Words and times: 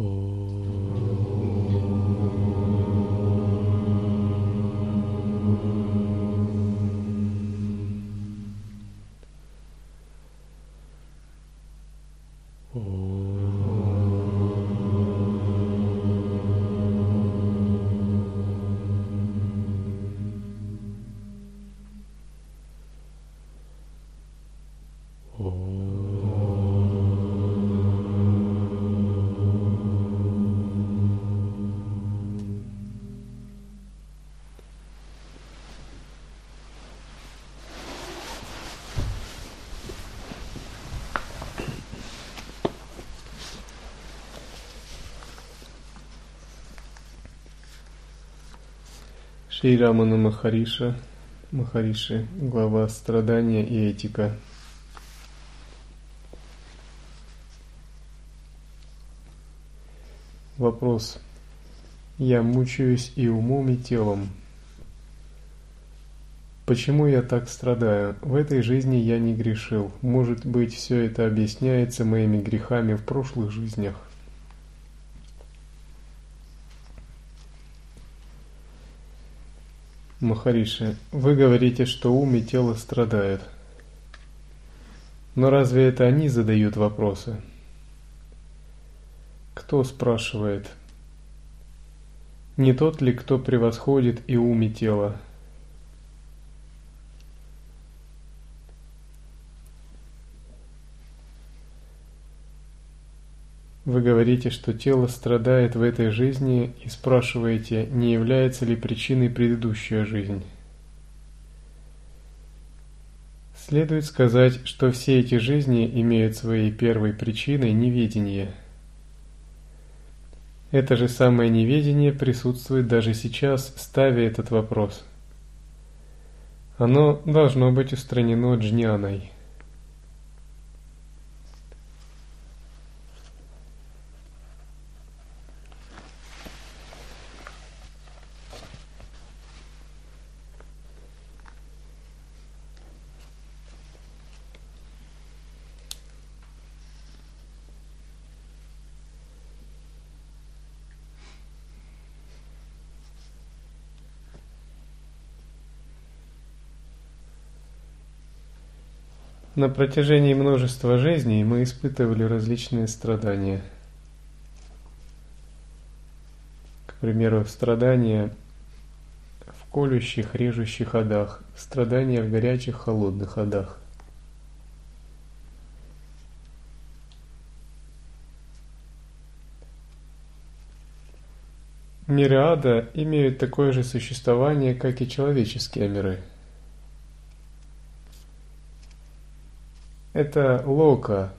Oh. 0.00 0.67
Шри 49.58 49.76
Рамана 49.76 50.16
Махариша, 50.16 50.94
Махариши, 51.50 52.28
глава 52.40 52.88
страдания 52.88 53.66
и 53.66 53.90
этика. 53.90 54.36
Вопрос. 60.58 61.18
Я 62.18 62.42
мучаюсь 62.42 63.10
и 63.16 63.26
умом, 63.26 63.68
и 63.70 63.76
телом. 63.76 64.28
Почему 66.64 67.08
я 67.08 67.22
так 67.22 67.48
страдаю? 67.48 68.14
В 68.22 68.36
этой 68.36 68.62
жизни 68.62 68.94
я 68.94 69.18
не 69.18 69.34
грешил. 69.34 69.90
Может 70.02 70.46
быть, 70.46 70.72
все 70.72 71.04
это 71.06 71.26
объясняется 71.26 72.04
моими 72.04 72.40
грехами 72.40 72.94
в 72.94 73.02
прошлых 73.04 73.50
жизнях. 73.50 74.07
Махариши, 80.28 80.94
вы 81.10 81.34
говорите, 81.34 81.86
что 81.86 82.12
ум 82.12 82.34
и 82.34 82.42
тело 82.42 82.74
страдают. 82.74 83.40
Но 85.34 85.48
разве 85.48 85.86
это 85.86 86.04
они 86.04 86.28
задают 86.28 86.76
вопросы? 86.76 87.40
Кто 89.54 89.82
спрашивает? 89.84 90.68
Не 92.58 92.74
тот 92.74 93.00
ли, 93.00 93.14
кто 93.14 93.38
превосходит 93.38 94.20
и 94.26 94.36
ум, 94.36 94.60
и 94.60 94.68
тело? 94.68 95.16
Вы 103.88 104.02
говорите, 104.02 104.50
что 104.50 104.74
тело 104.74 105.06
страдает 105.06 105.74
в 105.74 105.80
этой 105.80 106.10
жизни 106.10 106.74
и 106.84 106.90
спрашиваете, 106.90 107.86
не 107.86 108.12
является 108.12 108.66
ли 108.66 108.76
причиной 108.76 109.30
предыдущая 109.30 110.04
жизнь. 110.04 110.44
Следует 113.56 114.04
сказать, 114.04 114.60
что 114.66 114.92
все 114.92 115.20
эти 115.20 115.38
жизни 115.38 115.90
имеют 116.02 116.36
своей 116.36 116.70
первой 116.70 117.14
причиной 117.14 117.72
неведение. 117.72 118.50
Это 120.70 120.94
же 120.94 121.08
самое 121.08 121.48
неведение 121.48 122.12
присутствует 122.12 122.88
даже 122.88 123.14
сейчас, 123.14 123.72
ставя 123.74 124.26
этот 124.26 124.50
вопрос. 124.50 125.02
Оно 126.76 127.22
должно 127.24 127.72
быть 127.72 127.94
устранено 127.94 128.54
джняной. 128.56 129.32
На 159.58 159.68
протяжении 159.68 160.34
множества 160.34 160.98
жизней 160.98 161.42
мы 161.42 161.64
испытывали 161.64 162.22
различные 162.22 162.86
страдания. 162.86 163.60
К 166.86 166.94
примеру, 167.00 167.44
страдания 167.44 168.32
в 169.48 169.68
колющих, 169.68 170.36
режущих 170.36 170.90
ходах, 170.90 171.42
страдания 171.56 172.22
в 172.22 172.30
горячих, 172.30 172.76
холодных 172.76 173.30
ходах. 173.30 173.80
Миры 182.06 182.36
ада 182.36 182.88
имеют 182.94 183.38
такое 183.38 183.72
же 183.72 183.82
существование, 183.82 184.76
как 184.76 185.00
и 185.00 185.08
человеческие 185.08 185.88
миры– 185.88 186.20
Это 190.18 190.64
лока, 190.66 191.32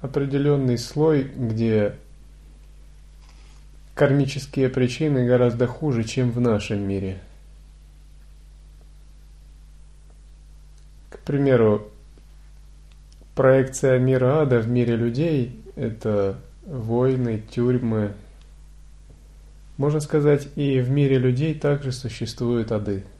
определенный 0.00 0.76
слой, 0.76 1.22
где 1.22 1.94
кармические 3.94 4.68
причины 4.70 5.24
гораздо 5.24 5.68
хуже, 5.68 6.02
чем 6.02 6.32
в 6.32 6.40
нашем 6.40 6.80
мире. 6.80 7.20
К 11.10 11.20
примеру, 11.20 11.86
проекция 13.36 14.00
мира 14.00 14.40
ада 14.40 14.58
в 14.58 14.66
мире 14.66 14.96
людей– 14.96 15.56
это 15.76 16.40
войны, 16.66 17.40
тюрьмы. 17.52 18.14
Можно 19.76 20.00
сказать, 20.00 20.48
и 20.56 20.80
в 20.80 20.90
мире 20.90 21.18
людей 21.18 21.54
также 21.54 21.92
существуют 21.92 22.72
ады– 22.72 23.04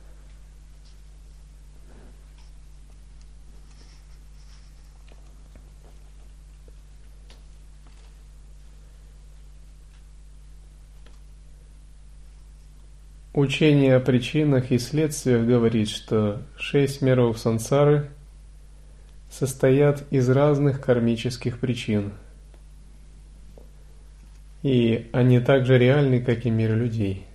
Учение 13.36 13.96
о 13.96 14.00
причинах 14.00 14.70
и 14.70 14.78
следствиях 14.78 15.44
говорит, 15.44 15.90
что 15.90 16.40
шесть 16.56 17.02
миров 17.02 17.38
сансары 17.38 18.08
состоят 19.30 20.10
из 20.10 20.30
разных 20.30 20.80
кармических 20.80 21.58
причин. 21.58 22.14
И 24.62 25.10
они 25.12 25.38
также 25.40 25.76
реальны, 25.76 26.22
как 26.22 26.46
и 26.46 26.50
мир 26.50 26.76
людей. 26.76 27.26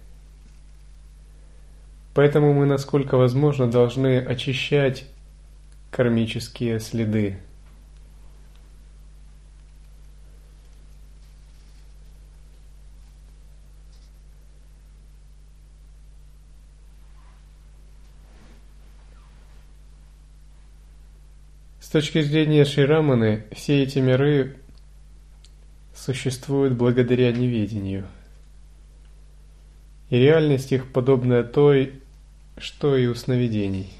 Поэтому 2.15 2.51
мы, 2.51 2.65
насколько 2.65 3.15
возможно, 3.15 3.69
должны 3.69 4.17
очищать 4.17 5.05
кармические 5.91 6.79
следы– 6.79 7.37
точки 21.91 22.21
зрения 22.21 22.63
Шираманы, 22.63 23.43
все 23.51 23.83
эти 23.83 23.99
миры 23.99 24.57
существуют 25.95 26.73
благодаря 26.73 27.31
неведению. 27.31 28.07
И 30.09 30.17
реальность 30.17 30.71
их 30.71 30.91
подобная 30.91 31.43
той, 31.43 32.01
что 32.57 32.95
и 32.95 33.07
у 33.07 33.15
сновидений. 33.15 33.91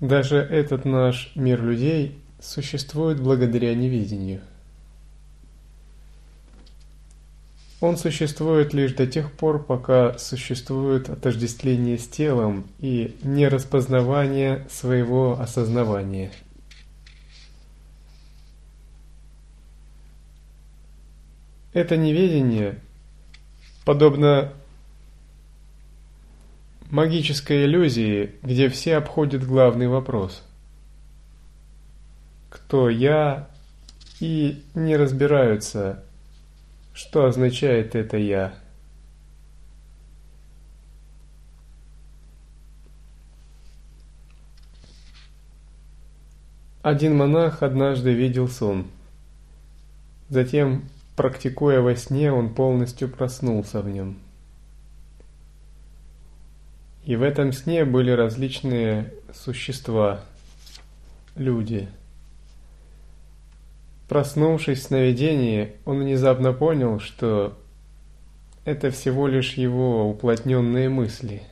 Даже 0.00 0.36
этот 0.36 0.84
наш 0.84 1.32
мир 1.34 1.62
людей 1.62 2.18
существует 2.40 3.20
благодаря 3.20 3.74
неведению. 3.74 4.40
Он 7.80 7.96
существует 7.96 8.74
лишь 8.74 8.92
до 8.92 9.06
тех 9.06 9.32
пор, 9.32 9.64
пока 9.64 10.18
существует 10.18 11.08
отождествление 11.08 11.96
с 11.98 12.06
телом 12.06 12.66
и 12.78 13.16
нераспознавание 13.22 14.66
своего 14.70 15.40
осознавания. 15.40 16.30
это 21.72 21.96
неведение 21.96 22.78
подобно 23.84 24.52
магической 26.90 27.64
иллюзии, 27.64 28.32
где 28.42 28.68
все 28.68 28.96
обходят 28.96 29.44
главный 29.44 29.88
вопрос. 29.88 30.42
Кто 32.48 32.90
я 32.90 33.48
и 34.18 34.64
не 34.74 34.96
разбираются, 34.96 36.02
что 36.92 37.26
означает 37.26 37.94
это 37.94 38.16
я. 38.16 38.54
Один 46.82 47.16
монах 47.16 47.62
однажды 47.62 48.14
видел 48.14 48.48
сон. 48.48 48.86
Затем, 50.30 50.88
практикуя 51.14 51.80
во 51.82 51.94
сне, 51.94 52.32
он 52.32 52.54
полностью 52.54 53.10
проснулся 53.10 53.82
в 53.82 53.88
нем. 53.90 54.18
И 57.04 57.16
в 57.16 57.22
этом 57.22 57.52
сне 57.52 57.84
были 57.84 58.10
различные 58.10 59.12
существа, 59.34 60.20
люди. 61.34 61.88
Проснувшись 64.10 64.80
в 64.80 64.82
сновидении, 64.82 65.72
он 65.84 66.00
внезапно 66.00 66.52
понял, 66.52 66.98
что 66.98 67.56
это 68.64 68.90
всего 68.90 69.28
лишь 69.28 69.54
его 69.54 70.10
уплотненные 70.10 70.88
мысли, 70.88 71.44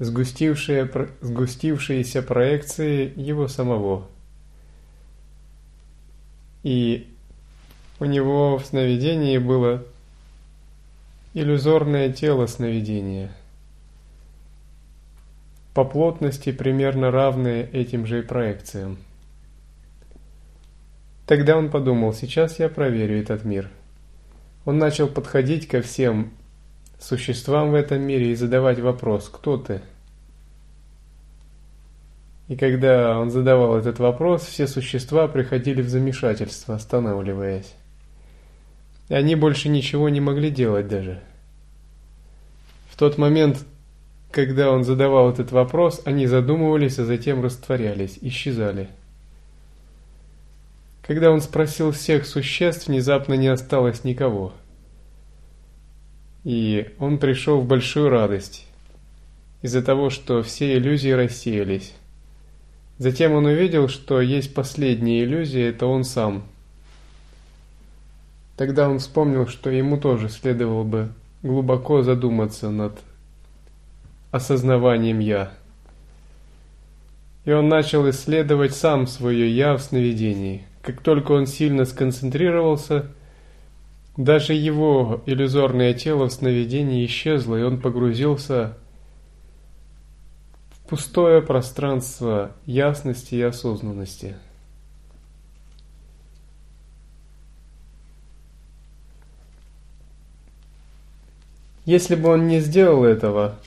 сгустившие, 0.00 0.90
сгустившиеся 1.20 2.22
проекции 2.22 3.12
его 3.16 3.46
самого– 3.46 4.08
и 6.64 7.06
у 8.00 8.06
него 8.06 8.58
в 8.58 8.64
сновидении 8.64 9.38
было 9.38 9.84
иллюзорное 11.34 12.10
тело 12.10 12.46
сновидения, 12.46 13.30
по 15.74 15.84
плотности 15.84 16.50
примерно 16.50 17.12
равное 17.12 17.68
этим 17.72 18.06
же 18.06 18.22
проекциям. 18.22 18.98
Тогда 21.26 21.56
он 21.56 21.70
подумал, 21.70 22.12
сейчас 22.12 22.58
я 22.58 22.68
проверю 22.68 23.20
этот 23.20 23.44
мир. 23.44 23.70
Он 24.64 24.78
начал 24.78 25.08
подходить 25.08 25.68
ко 25.68 25.82
всем 25.82 26.32
существам 26.98 27.70
в 27.70 27.74
этом 27.74 28.02
мире 28.02 28.32
и 28.32 28.34
задавать 28.34 28.80
вопрос, 28.80 29.28
кто 29.28 29.56
ты– 29.56 29.80
и 32.48 32.56
когда 32.56 33.18
он 33.18 33.30
задавал 33.30 33.76
этот 33.78 33.98
вопрос, 33.98 34.42
все 34.42 34.66
существа 34.66 35.28
приходили 35.28 35.80
в 35.80 35.88
замешательство, 35.88 36.74
останавливаясь. 36.74 37.72
И 39.08 39.14
они 39.14 39.34
больше 39.34 39.68
ничего 39.68 40.08
не 40.10 40.20
могли 40.20 40.50
делать 40.50 40.88
даже. 40.88 41.20
В 42.90 42.96
тот 42.98 43.16
момент, 43.16 43.64
когда 44.30 44.70
он 44.70 44.84
задавал 44.84 45.30
этот 45.30 45.52
вопрос, 45.52 46.02
они 46.04 46.26
задумывались, 46.26 46.98
а 46.98 47.04
затем 47.04 47.42
растворялись, 47.42 48.18
исчезали. 48.20 48.88
Когда 51.06 51.30
он 51.30 51.42
спросил 51.42 51.92
всех 51.92 52.26
существ, 52.26 52.88
внезапно 52.88 53.34
не 53.34 53.48
осталось 53.48 54.04
никого. 54.04 54.54
И 56.44 56.94
он 56.98 57.18
пришел 57.18 57.60
в 57.60 57.66
большую 57.66 58.08
радость 58.08 58.66
из-за 59.60 59.82
того, 59.82 60.08
что 60.08 60.42
все 60.42 60.76
иллюзии 60.76 61.10
рассеялись. 61.10 61.92
Затем 62.96 63.32
он 63.32 63.44
увидел, 63.44 63.88
что 63.88 64.20
есть 64.20 64.54
последняя 64.54 65.24
иллюзия, 65.24 65.68
это 65.68 65.86
он 65.86 66.04
сам. 66.04 66.44
Тогда 68.56 68.88
он 68.88 68.98
вспомнил, 68.98 69.46
что 69.46 69.68
ему 69.68 69.98
тоже 69.98 70.28
следовало 70.28 70.84
бы 70.84 71.12
глубоко 71.42 72.02
задуматься 72.02 72.70
над 72.70 72.98
осознаванием 74.30 75.18
«я». 75.18 75.52
И 77.44 77.52
он 77.52 77.68
начал 77.68 78.08
исследовать 78.08 78.74
сам 78.74 79.06
свое 79.06 79.54
«я» 79.54 79.76
в 79.76 79.82
сновидении. 79.82 80.64
Как 80.84 81.00
только 81.00 81.32
он 81.32 81.46
сильно 81.46 81.86
сконцентрировался, 81.86 83.10
даже 84.18 84.52
его 84.52 85.22
иллюзорное 85.24 85.94
тело 85.94 86.28
в 86.28 86.32
сновидении 86.32 87.06
исчезло, 87.06 87.56
и 87.56 87.62
он 87.62 87.80
погрузился 87.80 88.76
пустое 90.86 91.40
пространство 91.40 92.52
ясности 92.66 93.34
и 93.34 93.40
осознанности. 93.40 94.36
Если 101.86 102.14
бы 102.14 102.28
он 102.28 102.46
не 102.46 102.60
сделал 102.60 103.04
этого, 103.04 103.58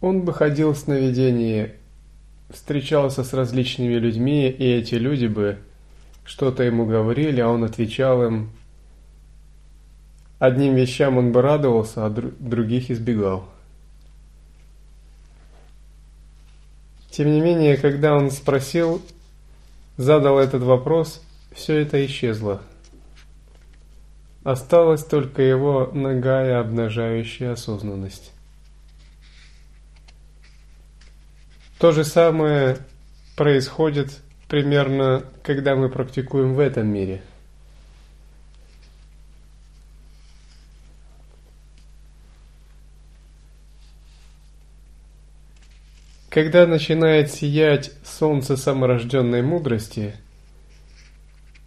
он 0.00 0.22
бы 0.22 0.32
ходил 0.34 0.72
в 0.72 0.78
сновидении, 0.78 1.77
встречался 2.50 3.24
с 3.24 3.32
различными 3.32 3.94
людьми, 3.94 4.48
и 4.48 4.64
эти 4.64 4.94
люди 4.94 5.26
бы 5.26 5.58
что-то 6.24 6.62
ему 6.62 6.86
говорили, 6.86 7.40
а 7.40 7.48
он 7.48 7.64
отвечал 7.64 8.24
им. 8.24 8.50
Одним 10.38 10.74
вещам 10.74 11.18
он 11.18 11.32
бы 11.32 11.42
радовался, 11.42 12.06
а 12.06 12.10
других 12.10 12.90
избегал. 12.90 13.48
Тем 17.10 17.32
не 17.32 17.40
менее, 17.40 17.76
когда 17.76 18.14
он 18.14 18.30
спросил, 18.30 19.02
задал 19.96 20.38
этот 20.38 20.62
вопрос, 20.62 21.22
все 21.52 21.78
это 21.78 22.04
исчезло. 22.06 22.62
Осталась 24.44 25.04
только 25.04 25.42
его 25.42 25.90
ногая 25.92 26.60
обнажающая 26.60 27.52
осознанность. 27.52 28.32
То 31.78 31.92
же 31.92 32.04
самое 32.04 32.78
происходит 33.36 34.20
примерно, 34.48 35.24
когда 35.42 35.76
мы 35.76 35.88
практикуем 35.88 36.54
в 36.54 36.60
этом 36.60 36.88
мире– 36.88 37.22
Когда 46.38 46.66
начинает 46.66 47.32
сиять 47.32 47.90
солнце 48.04 48.56
саморожденной 48.56 49.42
мудрости, 49.42 50.14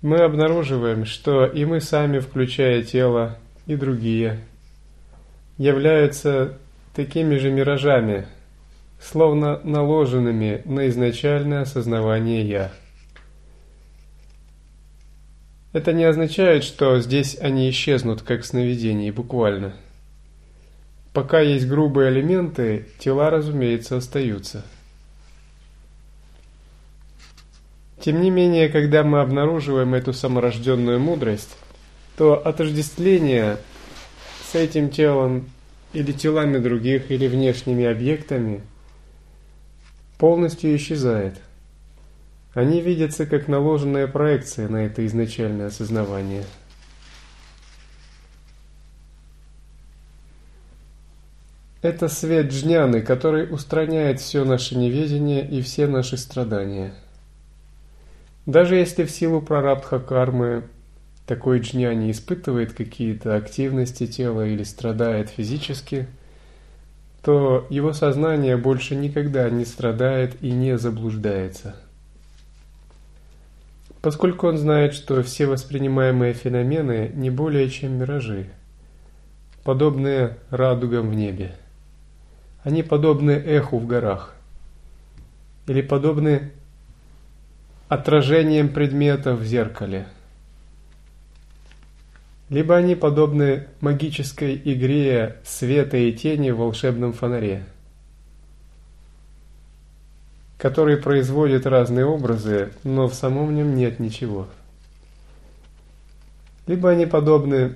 мы 0.01 0.19
обнаруживаем, 0.19 1.03
что 1.03 1.45
и 1.45 1.65
мы 1.65 1.81
сами, 1.81 2.19
включая 2.19 2.81
тело, 2.83 3.37
и 3.65 3.75
другие, 3.75 4.39
являются 5.57 6.57
такими 6.95 7.35
же 7.35 7.51
миражами, 7.51 8.27
словно 9.01 9.59
наложенными 9.63 10.61
на 10.65 10.87
изначальное 10.89 11.61
осознавание 11.61 12.47
«я». 12.47 12.71
Это 15.73 15.93
не 15.93 16.03
означает, 16.03 16.63
что 16.63 16.99
здесь 16.99 17.37
они 17.39 17.69
исчезнут, 17.69 18.21
как 18.21 18.45
сновидение, 18.45 19.11
буквально– 19.11 19.73
Пока 21.13 21.41
есть 21.41 21.67
грубые 21.67 22.09
элементы, 22.09 22.85
тела, 22.97 23.29
разумеется, 23.29 23.97
остаются. 23.97 24.63
Тем 27.99 28.21
не 28.21 28.29
менее, 28.29 28.69
когда 28.69 29.03
мы 29.03 29.19
обнаруживаем 29.19 29.93
эту 29.93 30.13
саморожденную 30.13 30.99
мудрость, 31.01 31.57
то 32.15 32.35
отождествление 32.35 33.57
с 34.49 34.55
этим 34.55 34.89
телом 34.89 35.49
или 35.91 36.13
телами 36.13 36.57
других, 36.59 37.11
или 37.11 37.27
внешними 37.27 37.85
объектами 37.85 38.61
полностью 40.21 40.73
исчезает. 40.75 41.41
Они 42.53 42.79
видятся 42.79 43.25
как 43.25 43.47
наложенная 43.47 44.07
проекция 44.07 44.69
на 44.69 44.85
это 44.85 45.05
изначальное 45.05 45.67
осознавание– 45.67 46.45
Это 51.81 52.09
свет 52.09 52.51
джняны, 52.51 53.01
который 53.01 53.51
устраняет 53.51 54.19
все 54.19 54.45
наше 54.45 54.77
неведение 54.77 55.47
и 55.47 55.63
все 55.63 55.87
наши 55.87 56.15
страдания. 56.15 56.93
Даже 58.45 58.75
если 58.75 59.03
в 59.03 59.09
силу 59.09 59.41
прарабдха 59.41 59.99
кармы 59.99 60.63
такой 61.25 61.59
джняни 61.59 62.11
испытывает 62.11 62.73
какие-то 62.73 63.35
активности 63.35 64.05
тела 64.05 64.45
или 64.45 64.61
страдает 64.61 65.31
физически, 65.31 66.05
то 67.23 67.67
его 67.69 67.93
сознание 67.93 68.57
больше 68.57 68.95
никогда 68.95 69.49
не 69.49 69.65
страдает 69.65 70.41
и 70.41 70.51
не 70.51 70.77
заблуждается. 70.77 71.75
Поскольку 74.01 74.47
он 74.47 74.57
знает, 74.57 74.95
что 74.95 75.21
все 75.21 75.45
воспринимаемые 75.45 76.33
феномены 76.33 77.11
не 77.13 77.29
более 77.29 77.69
чем 77.69 77.99
миражи, 77.99 78.49
подобные 79.63 80.37
радугам 80.49 81.09
в 81.09 81.13
небе. 81.13 81.55
Они 82.63 82.81
подобны 82.81 83.31
эху 83.31 83.77
в 83.77 83.85
горах 83.85 84.33
или 85.67 85.81
подобны 85.81 86.51
отражением 87.87 88.69
предметов 88.69 89.39
в 89.39 89.45
зеркале. 89.45 90.07
Либо 92.51 92.75
они 92.75 92.95
подобны 92.95 93.69
магической 93.79 94.61
игре 94.65 95.37
света 95.45 95.95
и 95.95 96.11
тени 96.11 96.51
в 96.51 96.57
волшебном 96.57 97.13
фонаре, 97.13 97.63
который 100.57 100.97
производит 100.97 101.65
разные 101.65 102.05
образы, 102.05 102.73
но 102.83 103.07
в 103.07 103.13
самом 103.13 103.55
нем 103.55 103.73
нет 103.73 104.01
ничего. 104.01 104.49
Либо 106.67 106.89
они 106.89 107.05
подобны 107.05 107.75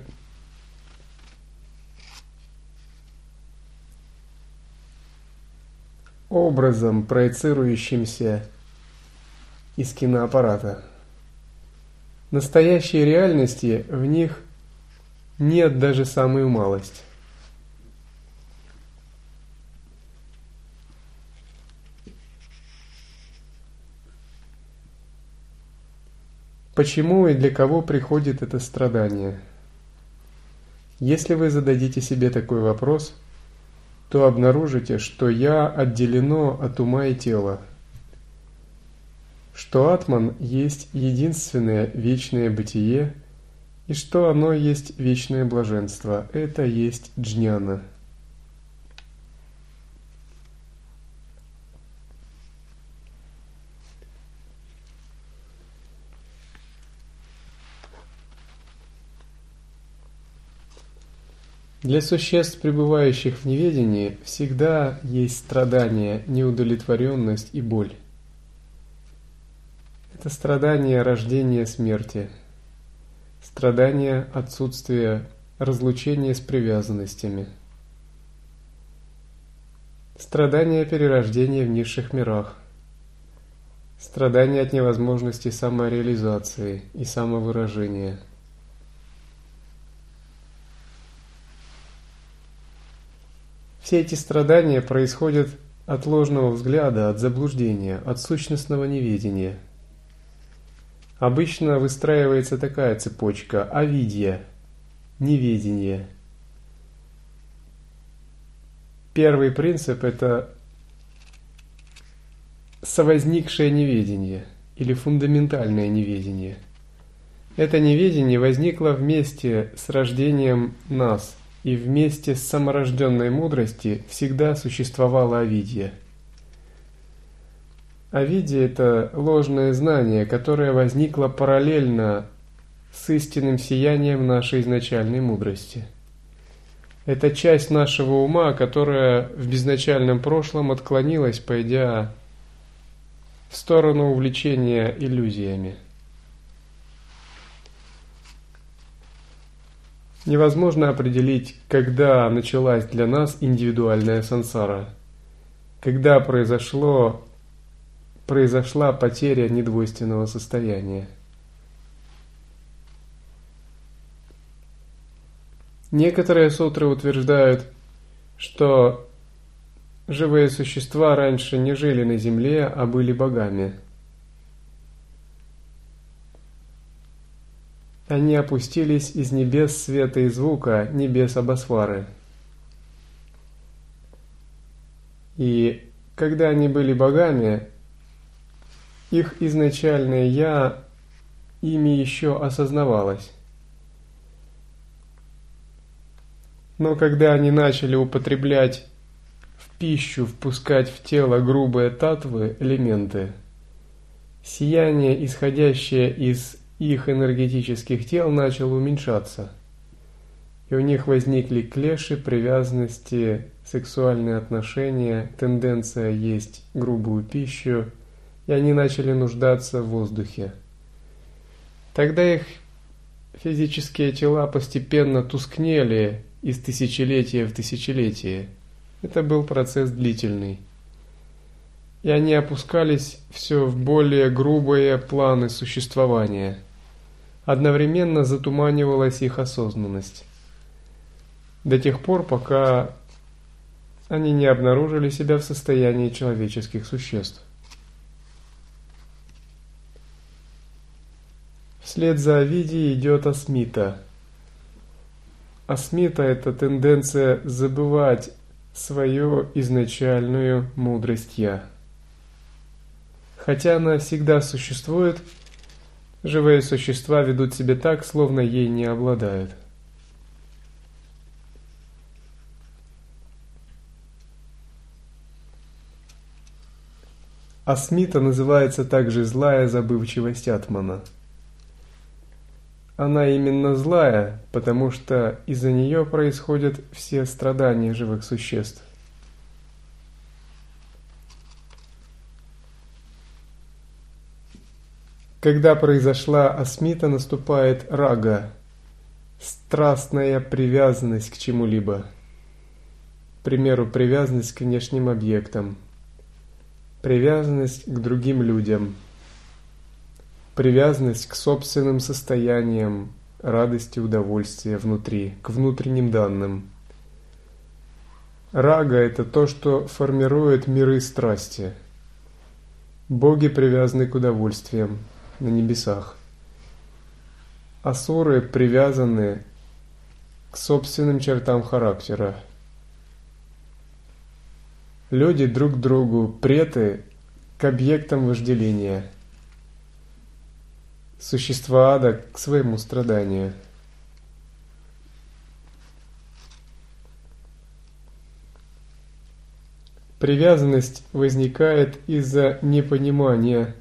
образом, 6.28 7.06
проецирующимся 7.06 8.44
из 9.76 9.94
киноаппарата. 9.94 10.84
Настоящей 12.30 13.06
реальности 13.06 13.86
в 13.88 14.04
них 14.04 14.42
нет 15.38 15.78
даже 15.78 16.04
самую 16.04 16.48
малость. 16.48 17.02
Почему 26.74 27.26
и 27.26 27.34
для 27.34 27.50
кого 27.50 27.80
приходит 27.80 28.42
это 28.42 28.58
страдание? 28.58 29.40
Если 31.00 31.34
вы 31.34 31.50
зададите 31.50 32.00
себе 32.00 32.30
такой 32.30 32.60
вопрос– 32.60 33.14
то 34.08 34.26
обнаружите, 34.26 34.98
что 34.98 35.28
«я» 35.28 35.66
отделено 35.66 36.58
от 36.60 36.78
ума 36.80 37.06
и 37.06 37.14
тела, 37.14 37.60
что 39.54 39.92
Атман 39.92 40.34
есть 40.38 40.88
единственное 40.92 41.86
вечное 41.86 42.50
бытие 42.50 43.14
и 43.86 43.94
что 43.94 44.28
оно 44.28 44.52
есть 44.52 44.98
вечное 44.98 45.44
блаженство. 45.44 46.28
Это 46.32 46.64
есть 46.64 47.12
джняна. 47.18 47.82
Для 61.82 62.00
существ, 62.00 62.60
пребывающих 62.60 63.38
в 63.38 63.44
неведении, 63.44 64.18
всегда 64.24 64.98
есть 65.04 65.38
страдание, 65.38 66.24
неудовлетворенность 66.26 67.50
и 67.52 67.60
боль. 67.60 67.92
Это 70.12 70.28
страдание 70.28 71.02
рождения 71.02 71.64
смерти, 71.64 72.28
страдание 73.56 74.28
отсутствия 74.34 75.26
разлучения 75.58 76.34
с 76.34 76.40
привязанностями, 76.40 77.46
страдание 80.18 80.84
перерождения 80.84 81.64
в 81.64 81.70
низших 81.70 82.12
мирах, 82.12 82.54
страдание 83.98 84.60
от 84.60 84.74
невозможности 84.74 85.50
самореализации 85.50 86.82
и 86.92 87.06
самовыражения– 87.06 88.20
Все 93.80 94.00
эти 94.00 94.16
страдания 94.16 94.82
происходят 94.82 95.48
от 95.86 96.06
ложного 96.06 96.50
взгляда, 96.50 97.08
от 97.08 97.20
заблуждения, 97.20 98.02
от 98.04 98.20
сущностного 98.20 98.84
неведения. 98.84 99.60
Обычно 101.18 101.78
выстраивается 101.78 102.58
такая 102.58 102.94
цепочка– 102.96 103.64
авидия, 103.72 104.42
неведение. 105.18 106.08
Первый 109.14 109.50
принцип– 109.50 110.04
это 110.04 110.50
совозникшее 112.82 113.70
неведение 113.70 114.44
или 114.76 114.92
фундаментальное 114.92 115.88
неведение. 115.88 116.58
Это 117.56 117.80
неведение 117.80 118.38
возникло 118.38 118.90
вместе 118.90 119.72
с 119.76 119.88
рождением 119.88 120.74
нас– 120.88 121.36
и 121.66 121.74
вместе 121.74 122.36
с 122.36 122.42
саморожденной 122.44 123.28
мудрости 123.30 124.04
всегда 124.08 124.54
существовала 124.54 125.40
Авидия. 125.40 125.92
Авидия– 128.10 128.64
это 128.66 129.10
ложное 129.14 129.72
знание, 129.72 130.26
которое 130.26 130.72
возникло 130.72 131.28
параллельно 131.28 132.26
с 132.92 133.10
истинным 133.10 133.58
сиянием 133.58 134.26
нашей 134.26 134.60
изначальной 134.60 135.20
мудрости. 135.20 135.84
Это 137.04 137.30
часть 137.30 137.70
нашего 137.70 138.14
ума, 138.14 138.52
которая 138.52 139.28
в 139.28 139.48
безначальном 139.48 140.20
прошлом 140.20 140.72
отклонилась, 140.72 141.38
пойдя 141.38 142.12
в 143.50 143.56
сторону 143.56 144.10
увлечения 144.10 144.94
иллюзиями– 144.98 145.76
Невозможно 150.26 150.88
определить, 150.88 151.54
когда 151.68 152.28
началась 152.28 152.84
для 152.84 153.06
нас 153.06 153.38
индивидуальная 153.40 154.22
сансара, 154.22 154.88
когда 155.80 156.18
произошло, 156.18 157.24
произошла 158.26 158.92
потеря 158.92 159.48
недвойственного 159.48 160.26
состояния. 160.26 161.08
Некоторые 165.90 166.50
сутры 166.50 166.86
утверждают, 166.86 167.66
что 168.36 169.08
живые 170.08 170.50
существа 170.50 171.14
раньше 171.14 171.58
не 171.58 171.74
жили 171.74 172.02
на 172.02 172.18
земле, 172.18 172.66
а 172.66 172.86
были 172.86 173.12
богами– 173.12 173.74
Они 178.08 178.36
опустились 178.36 179.10
из 179.16 179.32
небес 179.32 179.76
света 179.82 180.20
и 180.20 180.28
звука, 180.28 180.88
небес 180.92 181.36
Абасвары. 181.36 182.06
И 185.36 185.90
когда 186.14 186.48
они 186.48 186.68
были 186.68 186.92
богами, 186.92 187.66
их 189.10 189.40
изначальное 189.40 190.26
«я» 190.26 190.84
ими 191.62 191.90
еще 191.90 192.42
осознавалось. 192.42 193.32
Но 196.78 196.94
когда 196.94 197.32
они 197.32 197.50
начали 197.50 197.94
употреблять 197.94 198.86
в 199.56 199.70
пищу, 199.78 200.26
впускать 200.26 200.90
в 200.90 201.02
тело 201.02 201.40
грубые 201.40 201.90
татвы, 201.90 202.56
элементы, 202.60 203.32
сияние, 204.44 205.24
исходящее 205.24 206.14
из 206.14 206.56
их 206.78 207.08
энергетических 207.08 208.06
тел 208.06 208.30
начало 208.30 208.74
уменьшаться, 208.74 209.52
и 210.68 210.74
у 210.74 210.80
них 210.80 211.06
возникли 211.06 211.62
клеши, 211.62 212.16
привязанности, 212.16 213.46
сексуальные 213.64 214.36
отношения, 214.36 215.30
тенденция 215.38 216.10
есть 216.10 216.62
грубую 216.74 217.24
пищу, 217.24 217.86
и 218.46 218.52
они 218.52 218.72
начали 218.72 219.12
нуждаться 219.12 219.82
в 219.82 219.86
воздухе. 219.86 220.52
Тогда 221.94 222.34
их 222.34 222.42
физические 223.42 224.12
тела 224.12 224.46
постепенно 224.46 225.22
тускнели 225.22 226.22
из 226.42 226.58
тысячелетия 226.58 227.44
в 227.44 227.52
тысячелетие. 227.52 228.48
Это 229.02 229.22
был 229.22 229.42
процесс 229.44 229.90
длительный 229.90 230.60
и 232.06 232.10
они 232.10 232.34
опускались 232.34 233.18
все 233.30 233.64
в 233.64 233.76
более 233.76 234.30
грубые 234.30 234.96
планы 234.96 235.48
существования. 235.48 236.56
Одновременно 237.44 238.24
затуманивалась 238.24 239.22
их 239.22 239.40
осознанность. 239.40 240.24
До 241.64 241.80
тех 241.80 241.98
пор, 241.98 242.22
пока 242.22 242.92
они 244.08 244.30
не 244.30 244.46
обнаружили 244.46 245.10
себя 245.10 245.36
в 245.38 245.42
состоянии 245.42 246.10
человеческих 246.10 246.86
существ. 246.86 247.42
Вслед 251.86 252.18
за 252.18 252.38
Авидией 252.38 252.94
идет 252.94 253.28
Асмита. 253.28 253.98
Асмита– 255.68 256.22
это 256.24 256.52
тенденция 256.52 257.40
забывать 257.44 258.30
свою 258.74 259.46
изначальную 259.54 260.68
мудрость 260.74 261.38
«Я». 261.38 261.64
Хотя 263.36 263.76
она 263.76 263.98
всегда 263.98 264.40
существует, 264.40 265.22
живые 266.24 266.60
существа 266.60 267.22
ведут 267.22 267.54
себя 267.54 267.76
так, 267.76 268.04
словно 268.04 268.40
ей 268.40 268.66
не 268.66 268.86
обладают. 268.86 269.52
Асмита 277.64 278.18
называется 278.18 278.84
также 278.84 279.24
злая 279.24 279.68
забывчивость 279.68 280.48
Атмана. 280.48 281.00
Она 282.96 283.28
именно 283.28 283.74
злая, 283.74 284.40
потому 284.52 284.90
что 284.90 285.38
из-за 285.46 285.70
нее 285.70 286.06
происходят 286.06 286.80
все 286.92 287.26
страдания 287.26 287.92
живых 287.92 288.24
существ. 288.24 288.82
Когда 295.40 295.76
произошла 295.76 296.48
асмита, 296.48 297.06
наступает 297.06 297.86
рага, 297.90 298.50
страстная 299.40 300.40
привязанность 300.40 301.30
к 301.30 301.36
чему-либо. 301.36 302.06
К 303.40 303.44
примеру, 303.44 303.86
привязанность 303.86 304.52
к 304.52 304.62
внешним 304.62 305.08
объектам, 305.08 305.76
привязанность 307.00 307.84
к 307.84 307.96
другим 307.98 308.42
людям, 308.42 308.96
привязанность 310.56 311.26
к 311.26 311.36
собственным 311.36 312.00
состояниям, 312.00 313.12
радости, 313.40 314.00
удовольствия 314.00 314.78
внутри, 314.78 315.36
к 315.42 315.50
внутренним 315.50 316.10
данным. 316.10 316.68
Рага– 318.50 318.96
это 318.96 319.24
то, 319.24 319.46
что 319.46 319.86
формирует 319.86 320.66
миры 320.66 321.00
страсти. 321.00 321.74
Боги 323.08 323.46
привязаны 323.46 324.08
к 324.08 324.16
удовольствиям– 324.16 324.98
на 325.40 325.48
небесах. 325.48 326.16
Асуры 327.82 328.40
привязаны 328.40 329.42
к 330.50 330.56
собственным 330.56 331.20
чертам 331.20 331.62
характера. 331.62 332.34
Люди 335.10 335.46
друг 335.46 335.74
к 335.74 335.76
другу 335.76 336.28
преты 336.28 337.02
к 337.58 337.64
объектам 337.64 338.26
вожделения. 338.26 339.04
Существа 341.18 341.94
ада 341.94 342.22
к 342.32 342.38
своему 342.38 342.78
страданию. 342.78 343.52
Привязанность 350.18 351.04
возникает 351.12 351.98
из-за 352.06 352.58
непонимания 352.62 353.74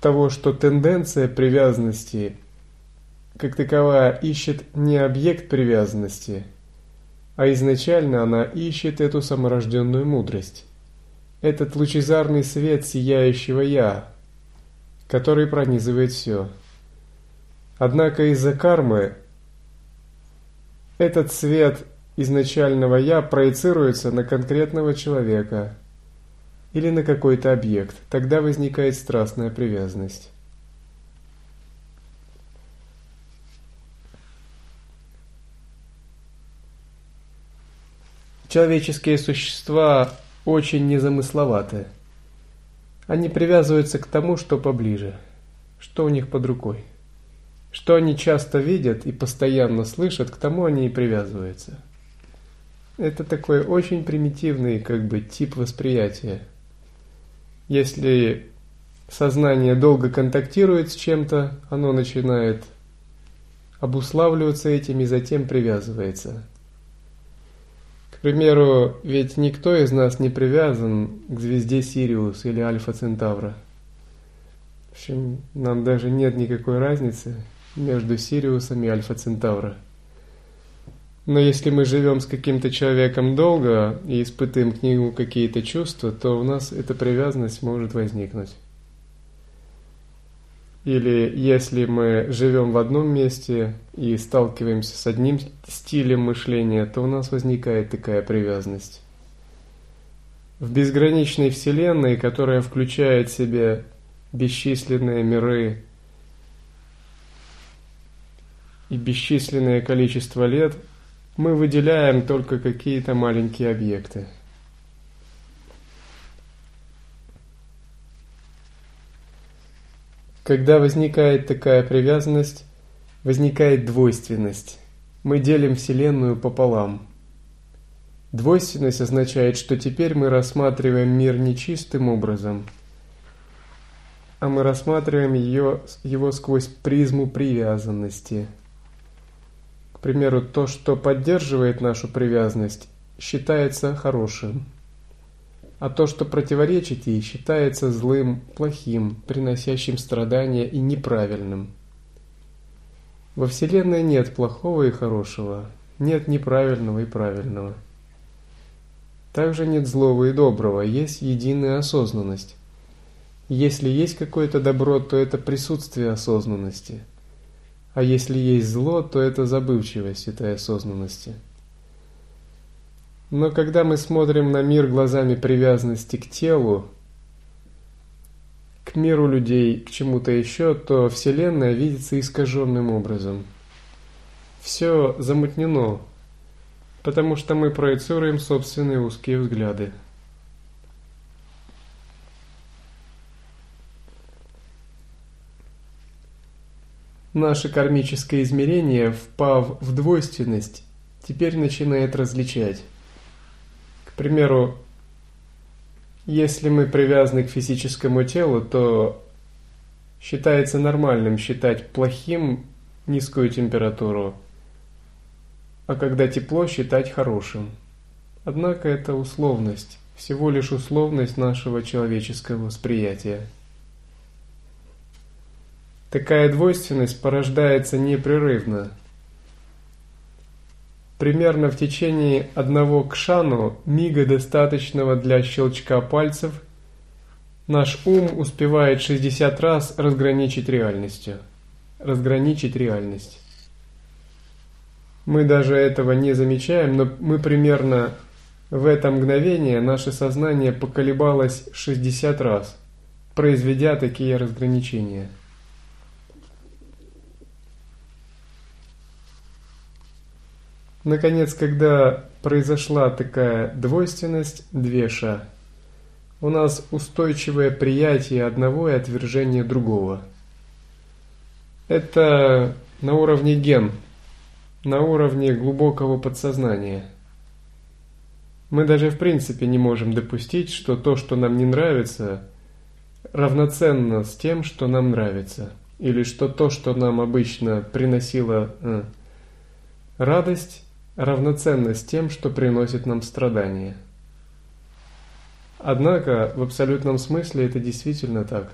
того, 0.00 0.30
что 0.30 0.52
тенденция 0.52 1.28
привязанности 1.28 2.36
как 3.38 3.54
таковая 3.54 4.12
ищет 4.12 4.76
не 4.76 4.96
объект 4.96 5.48
привязанности, 5.48 6.44
а 7.36 7.50
изначально 7.52 8.24
она 8.24 8.42
ищет 8.42 9.00
эту 9.00 9.22
саморожденную 9.22 10.04
мудрость, 10.04 10.64
этот 11.40 11.76
лучезарный 11.76 12.44
свет 12.44 12.86
сияющего 12.86 13.60
«Я», 13.60 14.08
который 15.08 15.46
пронизывает 15.46 16.12
все. 16.12 16.48
Однако 17.78 18.32
из-за 18.32 18.52
кармы 18.52 19.14
этот 20.98 21.32
свет 21.32 21.84
изначального 22.16 22.96
«Я» 22.96 23.22
проецируется 23.22 24.10
на 24.10 24.24
конкретного 24.24 24.94
человека– 24.94 25.74
или 26.72 26.90
на 26.90 27.02
какой-то 27.02 27.52
объект, 27.52 27.96
тогда 28.10 28.40
возникает 28.40 28.94
страстная 28.94 29.50
привязанность. 29.50 30.30
Человеческие 38.48 39.18
существа 39.18 40.14
очень 40.48 40.86
незамысловаты. 40.86 41.86
Они 43.06 43.28
привязываются 43.28 43.98
к 43.98 44.06
тому, 44.06 44.36
что 44.36 44.58
поближе, 44.58 45.16
что 45.78 46.04
у 46.04 46.08
них 46.08 46.28
под 46.28 46.46
рукой. 46.46 46.84
Что 47.70 47.94
они 47.96 48.16
часто 48.16 48.58
видят 48.58 49.06
и 49.06 49.12
постоянно 49.12 49.84
слышат, 49.84 50.30
к 50.30 50.36
тому 50.36 50.64
они 50.64 50.86
и 50.86 50.90
привязываются. 50.90 51.78
Это 52.96 53.24
такой 53.24 53.64
очень 53.64 54.04
примитивный 54.04 54.80
как 54.80 55.06
бы 55.06 55.20
тип 55.20 55.56
восприятия– 55.56 56.42
если 57.68 58.46
сознание 59.10 59.74
долго 59.74 60.08
контактирует 60.08 60.90
с 60.90 60.94
чем-то, 60.94 61.60
оно 61.68 61.92
начинает 61.92 62.64
обуславливаться 63.78 64.70
этим 64.70 65.00
и 65.00 65.04
затем 65.04 65.46
привязывается. 65.46 66.42
К 68.18 68.22
примеру, 68.22 68.96
ведь 69.04 69.36
никто 69.36 69.76
из 69.76 69.92
нас 69.92 70.18
не 70.18 70.28
привязан 70.28 71.20
к 71.28 71.38
звезде 71.38 71.82
Сириус 71.82 72.44
или 72.44 72.60
Альфа 72.60 72.92
Центавра. 72.92 73.54
В 74.88 74.92
общем, 74.92 75.38
нам 75.54 75.84
даже 75.84 76.10
нет 76.10 76.36
никакой 76.36 76.80
разницы 76.80 77.36
между 77.76 78.18
Сириусом 78.18 78.82
и 78.82 78.88
Альфа 78.88 79.14
Центавра. 79.14 79.76
Но 81.26 81.38
если 81.38 81.70
мы 81.70 81.84
живем 81.84 82.20
с 82.20 82.26
каким-то 82.26 82.72
человеком 82.72 83.36
долго 83.36 84.00
и 84.08 84.20
испытываем 84.20 84.72
к 84.72 84.82
нему 84.82 85.12
какие-то 85.12 85.62
чувства, 85.62 86.10
то 86.10 86.40
у 86.40 86.42
нас 86.42 86.72
эта 86.72 86.94
привязанность 86.94 87.62
может 87.62 87.94
возникнуть. 87.94 88.50
Или 90.88 91.30
если 91.36 91.84
мы 91.84 92.28
живем 92.30 92.72
в 92.72 92.78
одном 92.78 93.08
месте 93.08 93.74
и 93.94 94.16
сталкиваемся 94.16 94.96
с 94.96 95.06
одним 95.06 95.38
стилем 95.66 96.20
мышления, 96.20 96.86
то 96.86 97.02
у 97.02 97.06
нас 97.06 97.30
возникает 97.30 97.90
такая 97.90 98.22
привязанность. 98.22 99.02
В 100.60 100.72
безграничной 100.72 101.50
Вселенной, 101.50 102.16
которая 102.16 102.62
включает 102.62 103.28
в 103.28 103.36
себя 103.36 103.82
бесчисленные 104.32 105.22
миры 105.22 105.82
и 108.88 108.96
бесчисленное 108.96 109.82
количество 109.82 110.46
лет– 110.46 110.74
мы 111.38 111.54
выделяем 111.54 112.22
только 112.22 112.58
какие-то 112.58 113.14
маленькие 113.14 113.70
объекты. 113.70 114.26
Когда 120.48 120.78
возникает 120.78 121.46
такая 121.46 121.82
привязанность, 121.82 122.64
возникает 123.22 123.84
двойственность. 123.84 124.78
Мы 125.22 125.40
делим 125.40 125.76
Вселенную 125.76 126.36
пополам. 126.36 127.06
Двойственность 128.32 129.02
означает, 129.02 129.58
что 129.58 129.76
теперь 129.76 130.14
мы 130.14 130.30
рассматриваем 130.30 131.10
мир 131.10 131.36
не 131.36 131.54
чистым 131.54 132.08
образом, 132.08 132.64
а 134.40 134.48
мы 134.48 134.62
рассматриваем 134.62 135.34
ее, 135.34 135.82
его 136.02 136.32
сквозь 136.32 136.66
призму 136.66 137.28
привязанности– 137.28 138.46
к 139.92 140.00
примеру, 140.00 140.40
то, 140.40 140.68
что 140.68 140.96
поддерживает 140.96 141.80
нашу 141.80 142.06
привязанность, 142.06 142.88
считается 143.18 143.96
хорошим, 143.96 144.64
а 145.78 145.90
то, 145.90 146.06
что 146.06 146.24
противоречит 146.24 147.06
ей, 147.06 147.20
считается 147.20 147.90
злым, 147.92 148.40
плохим, 148.56 149.16
приносящим 149.26 149.98
страдания 149.98 150.66
и 150.66 150.78
неправильным. 150.78 151.70
Во 153.36 153.46
Вселенной 153.46 154.02
нет 154.02 154.34
плохого 154.34 154.84
и 154.84 154.90
хорошего, 154.90 155.66
нет 155.98 156.28
неправильного 156.28 157.00
и 157.00 157.04
правильного. 157.04 157.74
Также 159.32 159.66
нет 159.66 159.86
злого 159.86 160.24
и 160.24 160.32
доброго, 160.32 160.80
есть 160.80 161.22
единая 161.22 161.78
осознанность. 161.78 162.56
Если 163.48 163.88
есть 163.88 164.16
какое-то 164.16 164.60
добро, 164.60 164.98
то 164.98 165.16
это 165.16 165.38
присутствие 165.38 166.10
осознанности– 166.10 167.02
а 167.98 168.02
если 168.04 168.38
есть 168.38 168.68
зло, 168.68 169.02
то 169.02 169.20
это 169.20 169.44
забывчивость 169.44 170.28
этой 170.28 170.54
осознанности. 170.54 171.34
Но 173.30 173.50
когда 173.50 173.84
мы 173.84 173.98
смотрим 173.98 174.52
на 174.52 174.62
мир 174.62 174.86
глазами 174.86 175.34
привязанности 175.34 176.16
к 176.16 176.30
телу, 176.30 176.88
к 178.84 178.96
миру 178.96 179.28
людей, 179.28 179.80
к 179.80 179.90
чему-то 179.90 180.30
еще, 180.30 180.74
то 180.74 181.10
Вселенная 181.10 181.72
видится 181.72 182.18
искаженным 182.18 182.90
образом. 182.90 183.44
Все 184.62 185.14
замутнено, 185.18 186.00
потому 187.02 187.36
что 187.36 187.54
мы 187.54 187.70
проецируем 187.70 188.38
собственные 188.38 189.00
узкие 189.00 189.38
взгляды. 189.38 189.92
Наше 197.34 197.68
кармическое 197.68 198.42
измерение, 198.42 199.12
впав 199.12 199.80
в 199.82 199.94
двойственность, 199.94 200.82
теперь 201.22 201.58
начинает 201.58 202.16
различать. 202.16 202.82
К 204.18 204.20
примеру, 204.20 204.76
если 206.26 206.68
мы 206.68 206.86
привязаны 206.86 207.44
к 207.44 207.50
физическому 207.50 208.24
телу, 208.24 208.60
то 208.60 209.24
считается 210.20 210.80
нормальным 210.80 211.38
считать 211.38 211.90
плохим 211.90 212.66
низкую 213.06 213.48
температуру, 213.48 214.34
а 215.86 215.94
когда 215.94 216.26
тепло 216.26 216.66
считать 216.66 217.12
хорошим. 217.12 217.70
Однако 218.44 218.88
это 218.88 219.14
условность, 219.14 220.00
всего 220.16 220.50
лишь 220.50 220.72
условность 220.72 221.36
нашего 221.36 221.84
человеческого 221.84 222.64
восприятия. 222.64 223.46
Такая 226.10 226.50
двойственность 226.50 227.22
порождается 227.22 227.96
непрерывно. 227.98 228.90
Примерно 231.18 231.68
в 231.68 231.76
течение 231.76 232.48
одного 232.54 233.02
кшану, 233.02 233.76
мига 233.84 234.24
достаточного 234.24 235.16
для 235.16 235.42
щелчка 235.42 236.00
пальцев, 236.00 236.52
наш 237.66 237.98
ум 238.06 238.38
успевает 238.38 239.02
60 239.02 239.60
раз 239.60 239.94
разграничить 239.98 240.68
реальностью. 240.68 241.38
Разграничить 241.98 242.76
реальность. 242.76 243.40
Мы 245.26 245.44
даже 245.44 245.74
этого 245.74 246.12
не 246.12 246.34
замечаем, 246.34 246.96
но 246.96 247.08
мы 247.18 247.40
примерно 247.40 248.14
в 248.70 248.86
это 248.86 249.10
мгновение 249.10 249.80
наше 249.80 250.12
сознание 250.12 250.72
поколебалось 250.72 251.64
60 251.72 252.40
раз, 252.40 252.78
произведя 253.34 253.96
такие 253.96 254.36
разграничения. 254.36 255.28
Наконец, 261.08 261.54
когда 261.54 262.24
произошла 262.42 263.08
такая 263.08 263.72
двойственность, 263.72 264.66
двеша, 264.72 265.44
у 266.42 266.50
нас 266.50 266.86
устойчивое 266.90 267.70
приятие 267.70 268.44
одного 268.44 268.90
и 268.90 268.92
отвержение 268.92 269.64
другого. 269.64 270.20
Это 271.88 272.74
на 273.00 273.14
уровне 273.14 273.54
ген, 273.54 273.92
на 274.84 275.00
уровне 275.00 275.54
глубокого 275.54 276.18
подсознания. 276.18 277.06
Мы 278.68 278.84
даже 278.84 279.08
в 279.08 279.16
принципе 279.16 279.66
не 279.66 279.78
можем 279.78 280.12
допустить, 280.12 280.70
что 280.70 280.94
то, 280.94 281.16
что 281.16 281.36
нам 281.36 281.56
не 281.56 281.64
нравится, 281.64 282.42
равноценно 283.32 284.24
с 284.24 284.36
тем, 284.36 284.62
что 284.62 284.88
нам 284.88 285.12
нравится. 285.12 285.72
Или 285.98 286.22
что 286.22 286.50
то, 286.50 286.68
что 286.68 286.92
нам 286.92 287.18
обычно 287.18 287.80
приносило 287.80 288.74
э, 288.82 289.04
радость, 290.18 290.84
равноценно 291.18 291.94
с 291.94 292.04
тем, 292.04 292.30
что 292.30 292.48
приносит 292.48 293.04
нам 293.04 293.22
страдания. 293.22 293.96
Однако 295.80 296.52
в 296.54 296.62
абсолютном 296.62 297.18
смысле 297.18 297.66
это 297.66 297.80
действительно 297.80 298.44
так. 298.44 298.72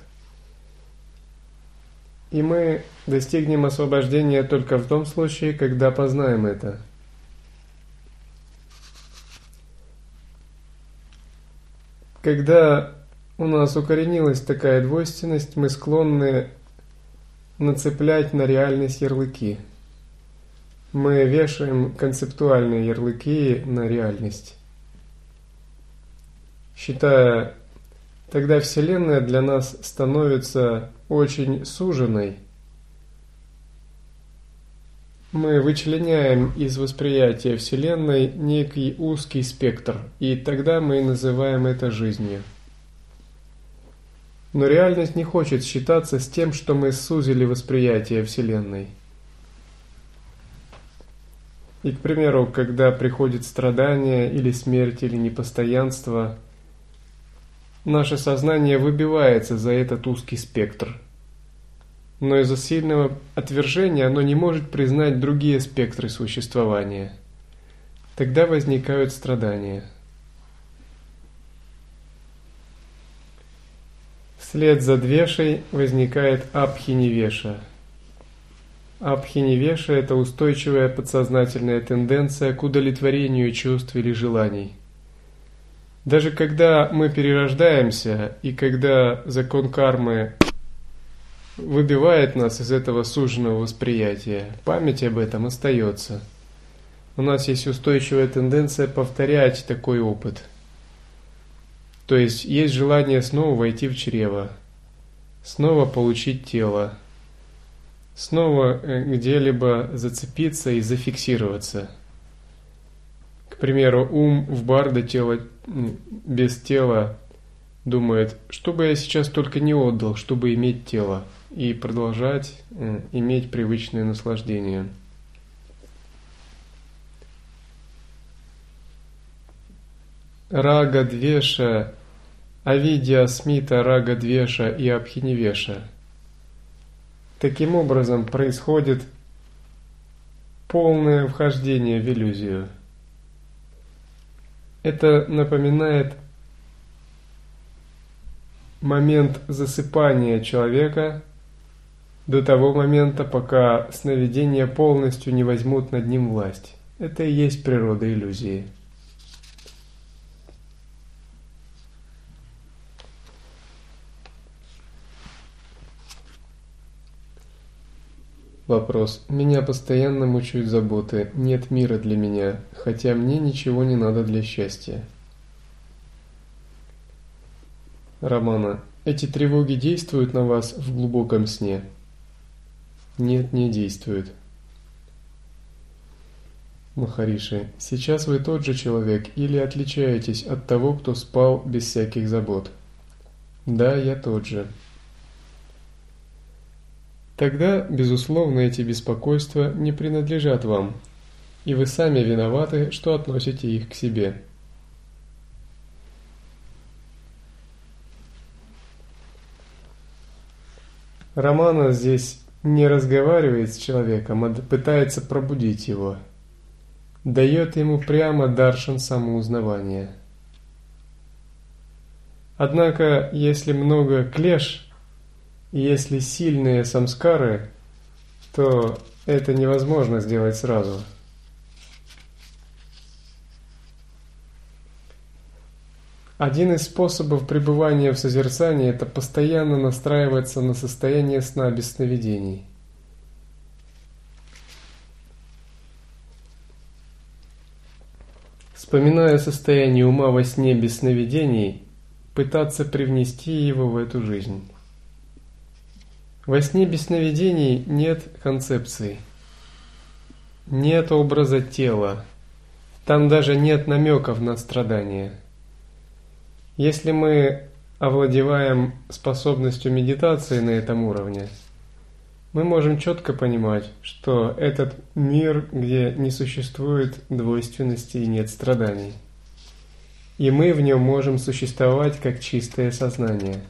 И 2.30 2.42
мы 2.42 2.82
достигнем 3.06 3.64
освобождения 3.64 4.42
только 4.42 4.76
в 4.76 4.86
том 4.86 5.06
случае, 5.06 5.54
когда 5.54 5.90
познаем 5.90 6.44
это. 6.44 6.78
Когда 12.20 12.92
у 13.38 13.46
нас 13.46 13.74
укоренилась 13.76 14.40
такая 14.40 14.82
двойственность, 14.82 15.56
мы 15.56 15.70
склонны 15.70 16.50
нацеплять 17.58 18.34
на 18.34 18.42
реальность 18.42 19.00
ярлыки– 19.00 19.58
мы 20.94 21.24
вешаем 21.24 21.92
концептуальные 21.92 22.86
ярлыки 22.86 23.60
на 23.66 23.88
реальность, 23.88 24.54
считая, 26.76 27.54
тогда 28.30 28.60
Вселенная 28.60 29.20
для 29.20 29.42
нас 29.42 29.76
становится 29.82 30.90
очень 31.08 31.64
суженной. 31.64 32.36
Мы 35.32 35.60
вычленяем 35.60 36.52
из 36.56 36.78
восприятия 36.78 37.56
Вселенной 37.56 38.28
некий 38.28 38.94
узкий 38.96 39.42
спектр, 39.42 39.98
и 40.20 40.36
тогда 40.36 40.80
мы 40.80 41.02
называем 41.02 41.66
это 41.66 41.90
жизнью. 41.90 42.40
Но 44.52 44.68
реальность 44.68 45.16
не 45.16 45.24
хочет 45.24 45.64
считаться 45.64 46.20
с 46.20 46.28
тем, 46.28 46.52
что 46.52 46.76
мы 46.76 46.92
сузили 46.92 47.44
восприятие 47.44 48.22
Вселенной– 48.22 48.86
и, 51.84 51.92
к 51.92 52.00
примеру, 52.00 52.46
когда 52.46 52.90
приходит 52.90 53.44
страдание 53.44 54.32
или 54.32 54.50
смерть 54.52 55.02
или 55.02 55.16
непостоянство, 55.16 56.38
наше 57.84 58.16
сознание 58.16 58.78
выбивается 58.78 59.58
за 59.58 59.72
этот 59.72 60.06
узкий 60.06 60.38
спектр. 60.38 60.98
Но 62.20 62.38
из-за 62.38 62.56
сильного 62.56 63.12
отвержения 63.34 64.06
оно 64.06 64.22
не 64.22 64.34
может 64.34 64.70
признать 64.70 65.20
другие 65.20 65.60
спектры 65.60 66.08
существования. 66.08 67.12
Тогда 68.16 68.46
возникают 68.46 69.12
страдания. 69.12 69.84
Вслед 74.38 74.82
за 74.82 74.96
двешей 74.96 75.60
возникает 75.70 76.46
абхиневеша– 76.54 77.60
Абхиневеша– 79.04 79.92
это 79.98 80.14
устойчивая 80.14 80.88
подсознательная 80.88 81.82
тенденция 81.82 82.54
к 82.54 82.62
удовлетворению 82.62 83.52
чувств 83.52 83.94
или 83.96 84.12
желаний. 84.12 84.72
Даже 86.06 86.30
когда 86.30 86.88
мы 86.90 87.10
перерождаемся 87.10 88.38
и 88.40 88.54
когда 88.54 89.20
закон 89.26 89.70
кармы 89.70 90.32
выбивает 91.58 92.34
нас 92.34 92.62
из 92.62 92.72
этого 92.72 93.02
суженного 93.02 93.58
восприятия, 93.58 94.46
память 94.64 95.02
об 95.02 95.18
этом 95.18 95.44
остается. 95.44 96.22
У 97.18 97.20
нас 97.20 97.46
есть 97.46 97.66
устойчивая 97.66 98.26
тенденция 98.26 98.88
повторять 98.88 99.66
такой 99.66 100.00
опыт. 100.00 100.44
То 102.06 102.16
есть 102.16 102.46
есть 102.46 102.72
желание 102.72 103.20
снова 103.20 103.54
войти 103.54 103.86
в 103.86 103.96
чрево, 103.96 104.50
снова 105.42 105.84
получить 105.84 106.46
тело, 106.46 106.94
снова 108.14 108.80
э, 108.82 109.04
где-либо 109.04 109.90
зацепиться 109.94 110.70
и 110.70 110.80
зафиксироваться. 110.80 111.90
К 113.48 113.56
примеру, 113.56 114.08
ум 114.10 114.46
в 114.46 114.64
барда 114.64 115.02
тело, 115.02 115.40
без 115.66 116.56
тела 116.56 117.18
думает, 117.84 118.36
что 118.50 118.72
бы 118.72 118.86
я 118.86 118.96
сейчас 118.96 119.28
только 119.28 119.60
не 119.60 119.74
отдал, 119.74 120.16
чтобы 120.16 120.54
иметь 120.54 120.86
тело 120.86 121.24
и 121.50 121.72
продолжать 121.74 122.60
э, 122.72 123.00
иметь 123.12 123.50
привычное 123.50 124.04
наслаждение. 124.04 124.88
Рага 130.50 131.02
Двеша, 131.02 131.94
Авидия 132.62 133.26
Смита 133.26 133.82
Рага 133.82 134.14
Двеша 134.14 134.68
и 134.68 134.88
Абхиневеша– 134.88 135.82
Таким 137.44 137.74
образом 137.74 138.24
происходит 138.24 139.02
полное 140.66 141.28
вхождение 141.28 142.00
в 142.00 142.08
иллюзию. 142.08 142.68
Это 144.82 145.26
напоминает 145.28 146.14
момент 148.80 149.42
засыпания 149.46 150.40
человека 150.40 151.20
до 152.26 152.42
того 152.42 152.72
момента, 152.72 153.24
пока 153.24 153.92
сновидения 153.92 154.66
полностью 154.66 155.34
не 155.34 155.44
возьмут 155.44 155.92
над 155.92 156.06
ним 156.06 156.30
власть. 156.30 156.74
Это 156.98 157.24
и 157.24 157.30
есть 157.30 157.62
природа 157.62 158.10
иллюзии. 158.10 158.66
Вопрос. 168.66 169.22
Меня 169.28 169.60
постоянно 169.60 170.24
мучают 170.24 170.68
заботы. 170.68 171.30
Нет 171.34 171.70
мира 171.70 171.98
для 171.98 172.16
меня, 172.16 172.60
хотя 172.72 173.14
мне 173.14 173.38
ничего 173.38 173.84
не 173.84 173.94
надо 173.94 174.24
для 174.24 174.42
счастья. 174.42 175.04
Романа. 178.22 178.80
Эти 179.04 179.26
тревоги 179.26 179.74
действуют 179.74 180.32
на 180.32 180.46
вас 180.46 180.72
в 180.78 180.94
глубоком 180.94 181.46
сне? 181.46 181.82
Нет, 183.18 183.52
не 183.52 183.70
действуют. 183.70 184.32
Махариши, 186.94 187.68
сейчас 187.78 188.26
вы 188.26 188.38
тот 188.38 188.64
же 188.64 188.72
человек 188.72 189.28
или 189.36 189.58
отличаетесь 189.58 190.44
от 190.44 190.66
того, 190.66 190.94
кто 190.94 191.14
спал 191.14 191.62
без 191.66 191.84
всяких 191.84 192.28
забот? 192.28 192.70
Да, 193.66 193.94
я 193.94 194.16
тот 194.16 194.46
же. 194.46 194.68
Тогда, 197.36 197.80
безусловно, 197.80 198.60
эти 198.60 198.82
беспокойства 198.82 199.72
не 199.72 199.92
принадлежат 199.92 200.64
вам, 200.64 200.94
и 201.64 201.74
вы 201.74 201.86
сами 201.86 202.20
виноваты, 202.20 202.92
что 202.92 203.14
относите 203.14 203.68
их 203.68 203.88
к 203.88 203.94
себе. 203.94 204.42
Романа 211.34 211.90
здесь 211.90 212.40
не 212.62 212.86
разговаривает 212.86 213.74
с 213.74 213.78
человеком, 213.78 214.44
а 214.44 214.50
пытается 214.54 215.20
пробудить 215.20 215.88
его. 215.88 216.16
Дает 217.24 217.76
ему 217.76 217.98
прямо 217.98 218.46
даршан 218.46 219.00
самоузнавания. 219.00 220.12
Однако, 222.56 223.30
если 223.32 223.72
много 223.72 224.24
клеш 224.24 224.88
если 225.82 226.20
сильные 226.20 226.84
самскары, 226.84 227.68
то 228.54 228.96
это 229.26 229.52
невозможно 229.52 230.20
сделать 230.20 230.54
сразу. 230.54 231.02
Один 236.38 236.74
из 236.74 236.82
способов 236.82 237.48
пребывания 237.48 238.12
в 238.12 238.18
созерцании– 238.18 238.88
это 238.90 239.04
постоянно 239.04 239.76
настраиваться 239.76 240.60
на 240.60 240.74
состояние 240.74 241.42
сна 241.42 241.68
без 241.72 241.90
сновидений. 241.90 242.64
Вспоминая 248.74 249.38
состояние 249.38 250.06
ума 250.06 250.28
во 250.28 250.44
сне 250.44 250.74
без 250.74 250.98
сновидений, 250.98 251.82
пытаться 252.34 252.84
привнести 252.84 253.52
его 253.52 253.88
в 253.88 253.96
эту 253.96 254.22
жизнь. 254.22 254.62
Во 256.46 256.60
сне 256.60 256.84
без 256.84 257.06
сновидений 257.06 257.84
нет 257.86 258.24
концепции, 258.42 259.18
нет 260.66 261.12
образа 261.12 261.60
тела, 261.62 262.24
там 263.06 263.28
даже 263.28 263.56
нет 263.56 263.86
намеков 263.86 264.40
на 264.40 264.56
страдания– 264.56 265.32
если 266.76 267.12
мы 267.12 267.68
овладеваем 268.00 268.94
способностью 269.08 269.92
медитации 269.92 270.58
на 270.58 270.70
этом 270.70 271.04
уровне, 271.04 271.48
мы 272.52 272.64
можем 272.64 272.98
четко 272.98 273.32
понимать, 273.32 273.88
что 274.02 274.56
этот 274.58 274.96
мир, 275.14 275.68
где 275.70 276.12
не 276.16 276.32
существует 276.32 277.16
двойственности 277.28 278.16
и 278.16 278.26
нет 278.26 278.50
страданий. 278.50 279.12
И 280.36 280.50
мы 280.50 280.72
в 280.72 280.80
нем 280.80 280.98
можем 280.98 281.38
существовать 281.38 282.18
как 282.18 282.40
чистое 282.40 282.90
сознание. 282.90 283.60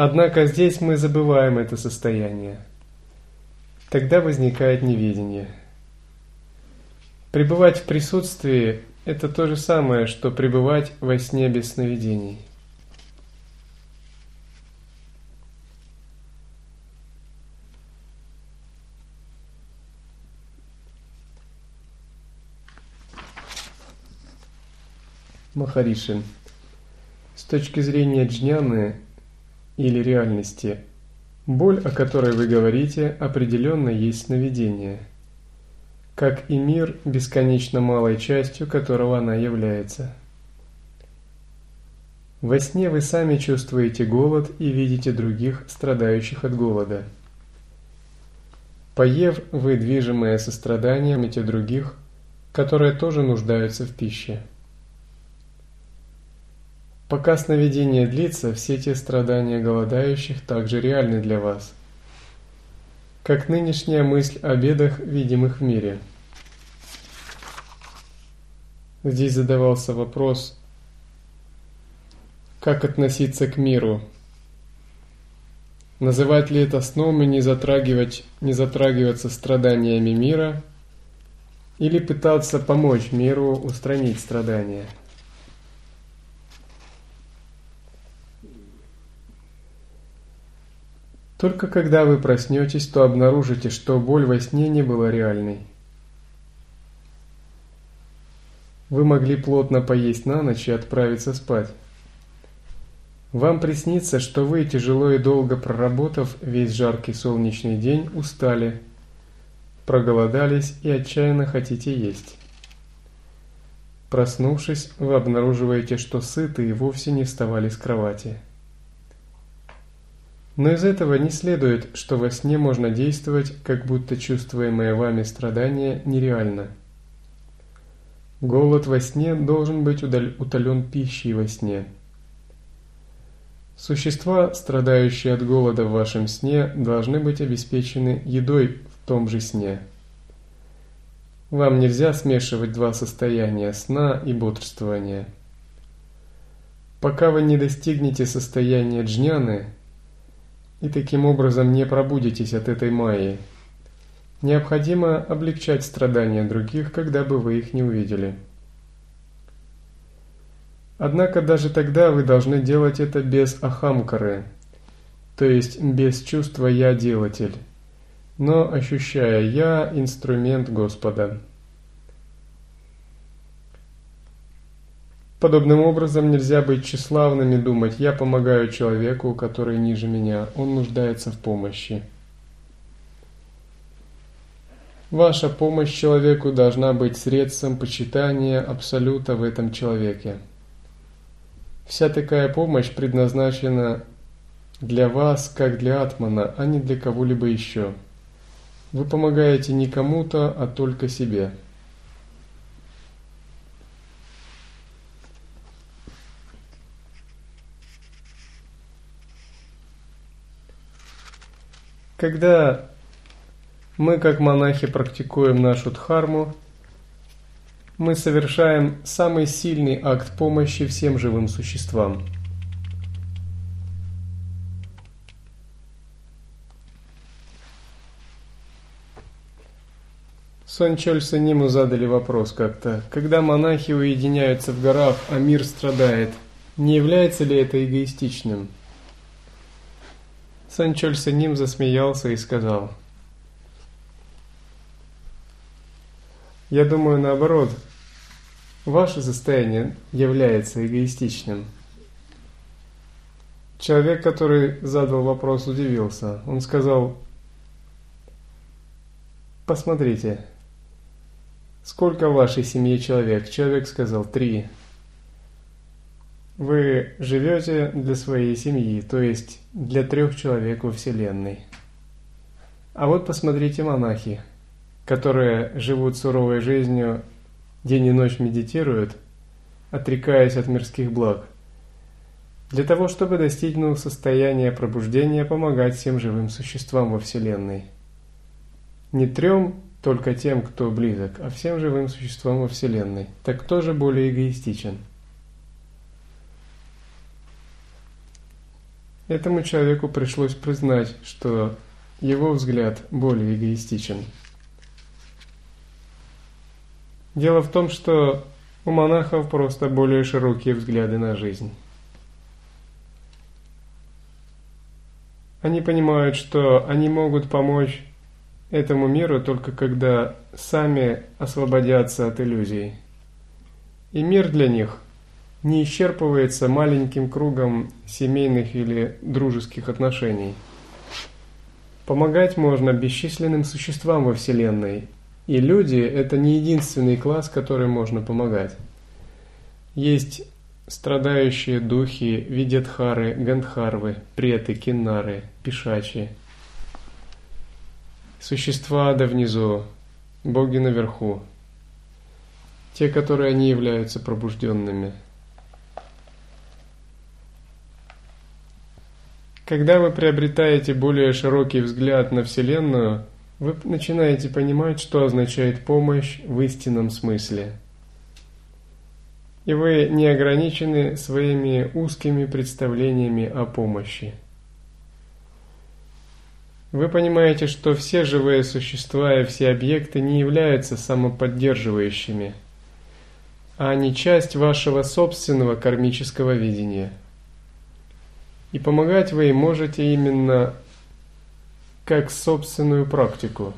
Однако 0.00 0.46
здесь 0.46 0.80
мы 0.80 0.96
забываем 0.96 1.58
это 1.58 1.76
состояние– 1.76 2.60
Тогда 3.90 4.20
возникает 4.20 4.82
неведение. 4.82 5.48
Пребывать 7.32 7.78
в 7.78 7.84
присутствии– 7.84 8.82
это 9.06 9.30
то 9.30 9.46
же 9.46 9.56
самое, 9.56 10.06
что 10.06 10.30
пребывать 10.30 10.92
во 11.00 11.18
сне 11.18 11.48
без 11.48 11.72
сновидений. 11.72 12.38
Махаришин. 25.54 26.22
С 27.34 27.44
точки 27.44 27.80
зрения 27.80 28.26
джняны 28.26 28.96
или 29.78 30.00
реальности, 30.02 30.78
Боль, 31.46 31.80
о 31.82 31.90
которой 31.90 32.32
вы 32.32 32.46
говорите, 32.46 33.16
определенно 33.20 33.88
есть 33.88 34.26
сновидение, 34.26 34.98
как 36.14 36.44
и 36.50 36.58
мир, 36.58 36.98
бесконечно 37.06 37.80
малой 37.80 38.18
частью 38.18 38.66
которого 38.66 39.16
она 39.16 39.34
является. 39.34 40.12
Во 42.42 42.60
сне 42.60 42.90
вы 42.90 43.00
сами 43.00 43.38
чувствуете 43.38 44.04
голод 44.04 44.50
и 44.58 44.68
видите 44.70 45.10
других, 45.10 45.64
страдающих 45.68 46.44
от 46.44 46.54
голода. 46.54 47.04
Поев, 48.94 49.40
вы, 49.50 49.78
движимые 49.78 50.38
состраданием, 50.38 51.22
эти 51.22 51.40
других, 51.40 51.94
которые 52.52 52.92
тоже 52.92 53.22
нуждаются 53.22 53.86
в 53.86 53.94
пище. 53.94 54.42
Пока 57.08 57.38
сновидение 57.38 58.06
длится, 58.06 58.52
все 58.52 58.76
те 58.76 58.94
страдания 58.94 59.60
голодающих 59.60 60.42
также 60.42 60.78
реальны 60.78 61.22
для 61.22 61.40
вас, 61.40 61.72
как 63.22 63.48
нынешняя 63.48 64.02
мысль 64.02 64.38
о 64.42 64.54
бедах, 64.56 64.98
видимых 64.98 65.60
в 65.60 65.62
мире. 65.62 65.98
Здесь 69.04 69.32
задавался 69.32 69.94
вопрос, 69.94 70.58
как 72.60 72.84
относиться 72.84 73.46
к 73.46 73.56
миру. 73.56 74.02
Называть 76.00 76.50
ли 76.50 76.60
это 76.60 76.82
сном 76.82 77.22
и 77.22 77.26
не, 77.26 77.40
затрагивать, 77.40 78.22
не 78.42 78.52
затрагиваться 78.52 79.30
страданиями 79.30 80.10
мира, 80.10 80.62
или 81.78 82.00
пытаться 82.00 82.58
помочь 82.58 83.12
миру 83.12 83.56
устранить 83.56 84.20
страдания– 84.20 84.84
Только 91.38 91.68
когда 91.68 92.04
вы 92.04 92.18
проснетесь, 92.18 92.88
то 92.88 93.04
обнаружите, 93.04 93.70
что 93.70 94.00
боль 94.00 94.26
во 94.26 94.40
сне 94.40 94.68
не 94.68 94.82
была 94.82 95.10
реальной. 95.10 95.60
Вы 98.90 99.04
могли 99.04 99.36
плотно 99.36 99.80
поесть 99.80 100.26
на 100.26 100.42
ночь 100.42 100.66
и 100.66 100.72
отправиться 100.72 101.32
спать. 101.34 101.70
Вам 103.32 103.60
приснится, 103.60 104.18
что 104.18 104.44
вы, 104.44 104.64
тяжело 104.64 105.12
и 105.12 105.18
долго 105.18 105.56
проработав 105.56 106.36
весь 106.40 106.72
жаркий 106.72 107.12
солнечный 107.12 107.76
день, 107.76 108.10
устали, 108.14 108.82
проголодались 109.86 110.76
и 110.82 110.90
отчаянно 110.90 111.46
хотите 111.46 111.96
есть. 111.96 112.36
Проснувшись, 114.10 114.90
вы 114.98 115.14
обнаруживаете, 115.14 115.98
что 115.98 116.20
сыты 116.20 116.68
и 116.68 116.72
вовсе 116.72 117.12
не 117.12 117.24
вставали 117.24 117.68
с 117.68 117.76
кровати. 117.76 118.38
Но 120.58 120.72
из 120.72 120.82
этого 120.82 121.14
не 121.14 121.30
следует, 121.30 121.96
что 121.96 122.16
во 122.16 122.32
сне 122.32 122.58
можно 122.58 122.90
действовать, 122.90 123.54
как 123.62 123.86
будто 123.86 124.16
чувствуемое 124.16 124.96
вами 124.96 125.22
страдание 125.22 126.02
нереально. 126.04 126.66
Голод 128.40 128.88
во 128.88 128.98
сне 128.98 129.36
должен 129.36 129.84
быть 129.84 130.02
утолен 130.02 130.82
пищей 130.82 131.32
во 131.32 131.46
сне. 131.46 131.84
Существа, 133.76 134.52
страдающие 134.52 135.32
от 135.32 135.46
голода 135.46 135.84
в 135.84 135.92
вашем 135.92 136.26
сне, 136.26 136.66
должны 136.74 137.20
быть 137.20 137.40
обеспечены 137.40 138.20
едой 138.24 138.78
в 138.82 139.06
том 139.06 139.28
же 139.28 139.40
сне. 139.40 139.78
Вам 141.50 141.78
нельзя 141.78 142.12
смешивать 142.12 142.72
два 142.72 142.92
состояния 142.94 143.72
сна 143.72 144.20
и 144.26 144.32
бодрствования. 144.32 145.28
Пока 147.00 147.30
вы 147.30 147.42
не 147.42 147.56
достигнете 147.56 148.26
состояния 148.26 149.04
джняны, 149.04 149.66
и 150.80 150.88
таким 150.88 151.24
образом 151.24 151.72
не 151.72 151.86
пробудитесь 151.86 152.54
от 152.54 152.68
этой 152.68 152.90
майи. 152.90 153.38
Необходимо 154.42 155.16
облегчать 155.16 155.84
страдания 155.84 156.44
других, 156.44 156.92
когда 156.92 157.24
бы 157.24 157.38
вы 157.38 157.58
их 157.58 157.72
не 157.74 157.82
увидели. 157.82 158.34
Однако 160.98 161.42
даже 161.42 161.70
тогда 161.70 162.10
вы 162.10 162.24
должны 162.24 162.60
делать 162.60 163.00
это 163.00 163.22
без 163.22 163.62
ахамкары, 163.62 164.44
то 165.36 165.44
есть 165.44 165.80
без 165.80 166.22
чувства 166.22 166.66
«я 166.66 166.94
делатель», 166.94 167.54
но 168.36 168.72
ощущая 168.72 169.42
«я» 169.42 169.90
инструмент 169.94 170.68
Господа. 170.68 171.38
Подобным 175.40 175.80
образом 175.80 176.32
нельзя 176.32 176.62
быть 176.62 176.84
тщеславным 176.84 177.52
и 177.52 177.58
думать 177.58 177.94
«я 177.98 178.12
помогаю 178.12 178.72
человеку, 178.72 179.34
который 179.34 179.78
ниже 179.78 180.08
меня, 180.08 180.48
он 180.56 180.74
нуждается 180.74 181.30
в 181.30 181.38
помощи». 181.38 182.02
Ваша 185.12 185.48
помощь 185.48 185.92
человеку 185.92 186.52
должна 186.52 186.92
быть 186.92 187.16
средством 187.16 187.78
почитания 187.78 188.60
Абсолюта 188.60 189.36
в 189.36 189.42
этом 189.42 189.72
человеке. 189.72 190.36
Вся 191.86 192.10
такая 192.10 192.52
помощь 192.52 192.90
предназначена 192.90 194.02
для 194.80 195.08
вас, 195.08 195.48
как 195.56 195.78
для 195.78 196.02
Атмана, 196.02 196.52
а 196.58 196.66
не 196.66 196.78
для 196.78 196.96
кого-либо 196.96 197.46
еще. 197.46 197.94
Вы 198.92 199.04
помогаете 199.04 199.72
не 199.72 199.86
кому-то, 199.86 200.50
а 200.50 200.66
только 200.66 201.08
себе. 201.08 201.52
Когда 212.18 212.90
мы, 213.96 214.18
как 214.18 214.40
монахи, 214.40 214.88
практикуем 214.88 215.62
нашу 215.62 215.92
дхарму, 215.92 216.52
мы 217.96 218.16
совершаем 218.16 218.96
самый 219.04 219.46
сильный 219.46 220.00
акт 220.02 220.36
помощи 220.36 220.84
всем 220.88 221.16
живым 221.16 221.46
существам. 221.46 222.24
Сончоль 230.66 231.22
Саниму 231.22 231.68
задали 231.68 232.06
вопрос 232.06 232.50
как-то. 232.50 233.04
Когда 233.12 233.42
монахи 233.42 233.92
уединяются 233.92 234.72
в 234.72 234.82
горах, 234.82 235.14
а 235.30 235.38
мир 235.38 235.62
страдает, 235.62 236.30
не 236.76 236.96
является 236.96 237.44
ли 237.44 237.56
это 237.58 237.84
эгоистичным? 237.84 238.66
Санчоль 240.78 241.16
Саним 241.16 241.56
засмеялся 241.56 242.28
и 242.28 242.36
сказал. 242.36 242.92
Я 246.70 246.84
думаю, 246.84 247.18
наоборот, 247.18 247.70
ваше 248.84 249.20
состояние 249.20 249.96
является 250.12 250.86
эгоистичным. 250.86 251.64
Человек, 253.80 254.22
который 254.22 254.78
задал 254.82 255.22
вопрос, 255.22 255.66
удивился. 255.66 256.42
Он 256.46 256.60
сказал, 256.60 257.18
посмотрите, 259.66 260.46
Сколько 261.82 262.28
в 262.28 262.34
вашей 262.34 262.62
семье 262.62 263.00
человек? 263.00 263.50
Человек 263.50 263.88
сказал 263.88 264.24
три. 264.24 264.68
Вы 266.58 267.12
живете 267.20 267.92
для 267.94 268.16
своей 268.16 268.56
семьи, 268.56 269.00
то 269.00 269.20
есть 269.20 269.60
для 269.72 270.02
трех 270.02 270.34
человек 270.34 270.82
во 270.82 270.90
Вселенной. 270.90 271.60
А 272.94 273.06
вот 273.06 273.26
посмотрите 273.26 273.84
монахи, 273.84 274.40
которые 275.06 275.70
живут 275.78 276.16
суровой 276.16 276.60
жизнью, 276.60 277.22
день 277.84 278.06
и 278.06 278.10
ночь 278.10 278.40
медитируют, 278.40 279.16
отрекаясь 279.92 280.56
от 280.56 280.66
мирских 280.66 281.12
благ. 281.12 281.46
Для 282.72 282.82
того, 282.82 283.06
чтобы 283.06 283.38
достигнуть 283.38 284.00
состояния 284.00 284.72
пробуждения, 284.72 285.44
помогать 285.44 285.94
всем 285.94 286.18
живым 286.18 286.48
существам 286.48 287.12
во 287.12 287.20
Вселенной. 287.20 287.84
Не 289.12 289.28
трем 289.28 289.76
только 290.02 290.34
тем, 290.34 290.62
кто 290.62 290.90
близок, 290.90 291.38
а 291.38 291.50
всем 291.50 291.78
живым 291.78 292.08
существам 292.08 292.62
во 292.62 292.68
Вселенной. 292.68 293.28
Так 293.44 293.60
кто 293.62 293.80
же 293.80 293.94
более 293.94 294.30
эгоистичен? 294.30 294.98
Этому 299.28 299.62
человеку 299.62 300.08
пришлось 300.08 300.54
признать, 300.54 301.14
что 301.22 301.76
его 302.20 302.52
взгляд 302.52 303.02
более 303.10 303.54
эгоистичен. 303.54 304.24
Дело 307.34 307.60
в 307.60 307.70
том, 307.70 307.90
что 307.90 308.44
у 308.86 308.90
монахов 308.90 309.50
просто 309.50 309.90
более 309.90 310.24
широкие 310.24 310.74
взгляды 310.74 311.18
на 311.18 311.36
жизнь. 311.36 311.72
Они 315.60 315.82
понимают, 315.82 316.34
что 316.34 316.88
они 316.88 317.10
могут 317.10 317.50
помочь 317.50 318.02
этому 318.70 319.08
миру 319.08 319.42
только 319.42 319.72
когда 319.72 320.36
сами 320.54 321.22
освободятся 321.38 322.28
от 322.28 322.40
иллюзий. 322.40 322.94
И 324.12 324.22
мир 324.22 324.48
для 324.48 324.68
них 324.68 324.98
не 325.62 325.82
исчерпывается 325.84 326.68
маленьким 326.68 327.28
кругом 327.28 327.90
семейных 328.06 328.74
или 328.74 329.18
дружеских 329.22 329.88
отношений. 329.88 330.54
Помогать 332.06 332.56
можно 332.56 332.92
бесчисленным 332.92 333.64
существам 333.64 334.24
во 334.24 334.34
Вселенной, 334.34 335.08
и 335.46 335.58
люди– 335.58 335.96
это 336.00 336.38
не 336.38 336.58
единственный 336.58 337.16
класс, 337.16 337.48
который 337.48 337.86
можно 337.86 338.22
помогать. 338.22 338.76
Есть 339.94 340.42
страдающие 340.86 341.80
духи, 341.80 342.46
видятхары, 342.48 343.34
гандхарвы, 343.34 344.16
преты, 344.36 344.74
киннары, 344.74 345.42
пишачи– 345.62 346.28
Существа 348.40 349.10
ада 349.10 349.26
внизу, 349.26 349.82
боги 350.44 350.78
наверху, 350.78 351.42
те, 352.94 353.08
которые 353.08 353.50
они 353.50 353.68
являются 353.68 354.20
пробужденными. 354.20 355.12
Когда 359.68 360.00
вы 360.00 360.10
приобретаете 360.10 360.94
более 360.94 361.34
широкий 361.34 361.82
взгляд 361.82 362.32
на 362.32 362.42
Вселенную, 362.42 363.26
вы 363.58 363.76
начинаете 363.84 364.48
понимать, 364.48 364.98
что 364.98 365.26
означает 365.26 365.84
помощь 365.84 366.40
в 366.46 366.58
истинном 366.62 367.10
смысле. 367.10 367.72
И 369.66 369.74
вы 369.74 370.08
не 370.08 370.26
ограничены 370.26 371.18
своими 371.18 371.90
узкими 371.92 372.46
представлениями 372.46 373.44
о 373.44 373.66
помощи. 373.66 374.32
Вы 376.90 377.10
понимаете, 377.10 377.66
что 377.66 377.92
все 377.92 378.24
живые 378.24 378.64
существа 378.64 379.38
и 379.38 379.44
все 379.44 379.68
объекты 379.68 380.22
не 380.22 380.40
являются 380.40 380.96
самоподдерживающими, 380.96 382.54
а 383.76 383.90
они 383.90 384.14
часть 384.14 384.56
вашего 384.56 385.02
собственного 385.02 385.74
кармического 385.74 386.52
видения. 386.52 387.12
И 388.72 388.78
помогать 388.78 389.32
вы 389.32 389.52
можете 389.52 390.12
именно 390.12 390.74
как 392.04 392.30
собственную 392.30 393.06
практику, 393.06 393.72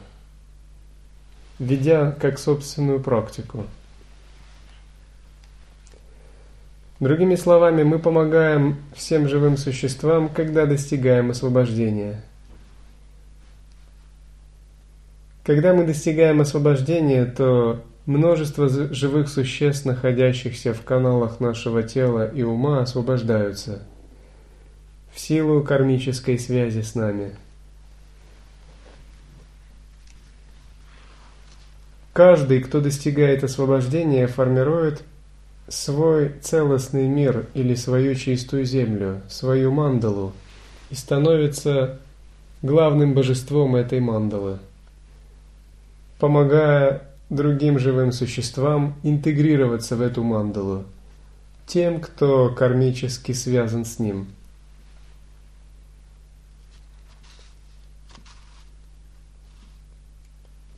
ведя 1.58 2.12
как 2.12 2.38
собственную 2.38 3.00
практику. 3.00 3.66
Другими 6.98 7.34
словами, 7.34 7.82
мы 7.82 7.98
помогаем 7.98 8.76
всем 8.94 9.28
живым 9.28 9.56
существам, 9.56 10.28
когда 10.28 10.66
достигаем 10.66 11.30
освобождения– 11.30 12.22
Когда 15.50 15.72
мы 15.72 15.84
достигаем 15.84 16.40
освобождения, 16.40 17.24
то 17.24 17.82
множество 18.06 18.68
живых 18.68 19.28
существ, 19.28 19.86
находящихся 19.86 20.74
в 20.74 20.82
каналах 20.82 21.40
нашего 21.40 21.82
тела 21.82 22.28
и 22.28 22.42
ума, 22.42 22.82
освобождаются 22.82 23.82
в 25.12 25.20
силу 25.20 25.62
кармической 25.62 26.38
связи 26.38 26.82
с 26.82 26.94
нами. 26.94 27.36
Каждый, 32.12 32.60
кто 32.60 32.80
достигает 32.80 33.44
освобождения, 33.44 34.26
формирует 34.26 35.02
свой 35.68 36.34
целостный 36.42 37.06
мир 37.06 37.46
или 37.54 37.74
свою 37.74 38.14
чистую 38.14 38.64
землю, 38.64 39.22
свою 39.28 39.70
мандалу, 39.70 40.32
и 40.90 40.94
становится 40.94 42.00
главным 42.62 43.14
божеством 43.14 43.76
этой 43.76 44.00
мандалы– 44.00 44.58
помогая 46.20 47.02
другим 47.30 47.78
живым 47.78 48.12
существам 48.12 48.94
интегрироваться 49.02 49.96
в 49.96 50.02
эту 50.02 50.22
мандалу, 50.22 50.84
тем, 51.66 52.00
кто 52.00 52.50
кармически 52.50 53.32
связан 53.32 53.84
с 53.84 53.98
ним. 53.98 54.26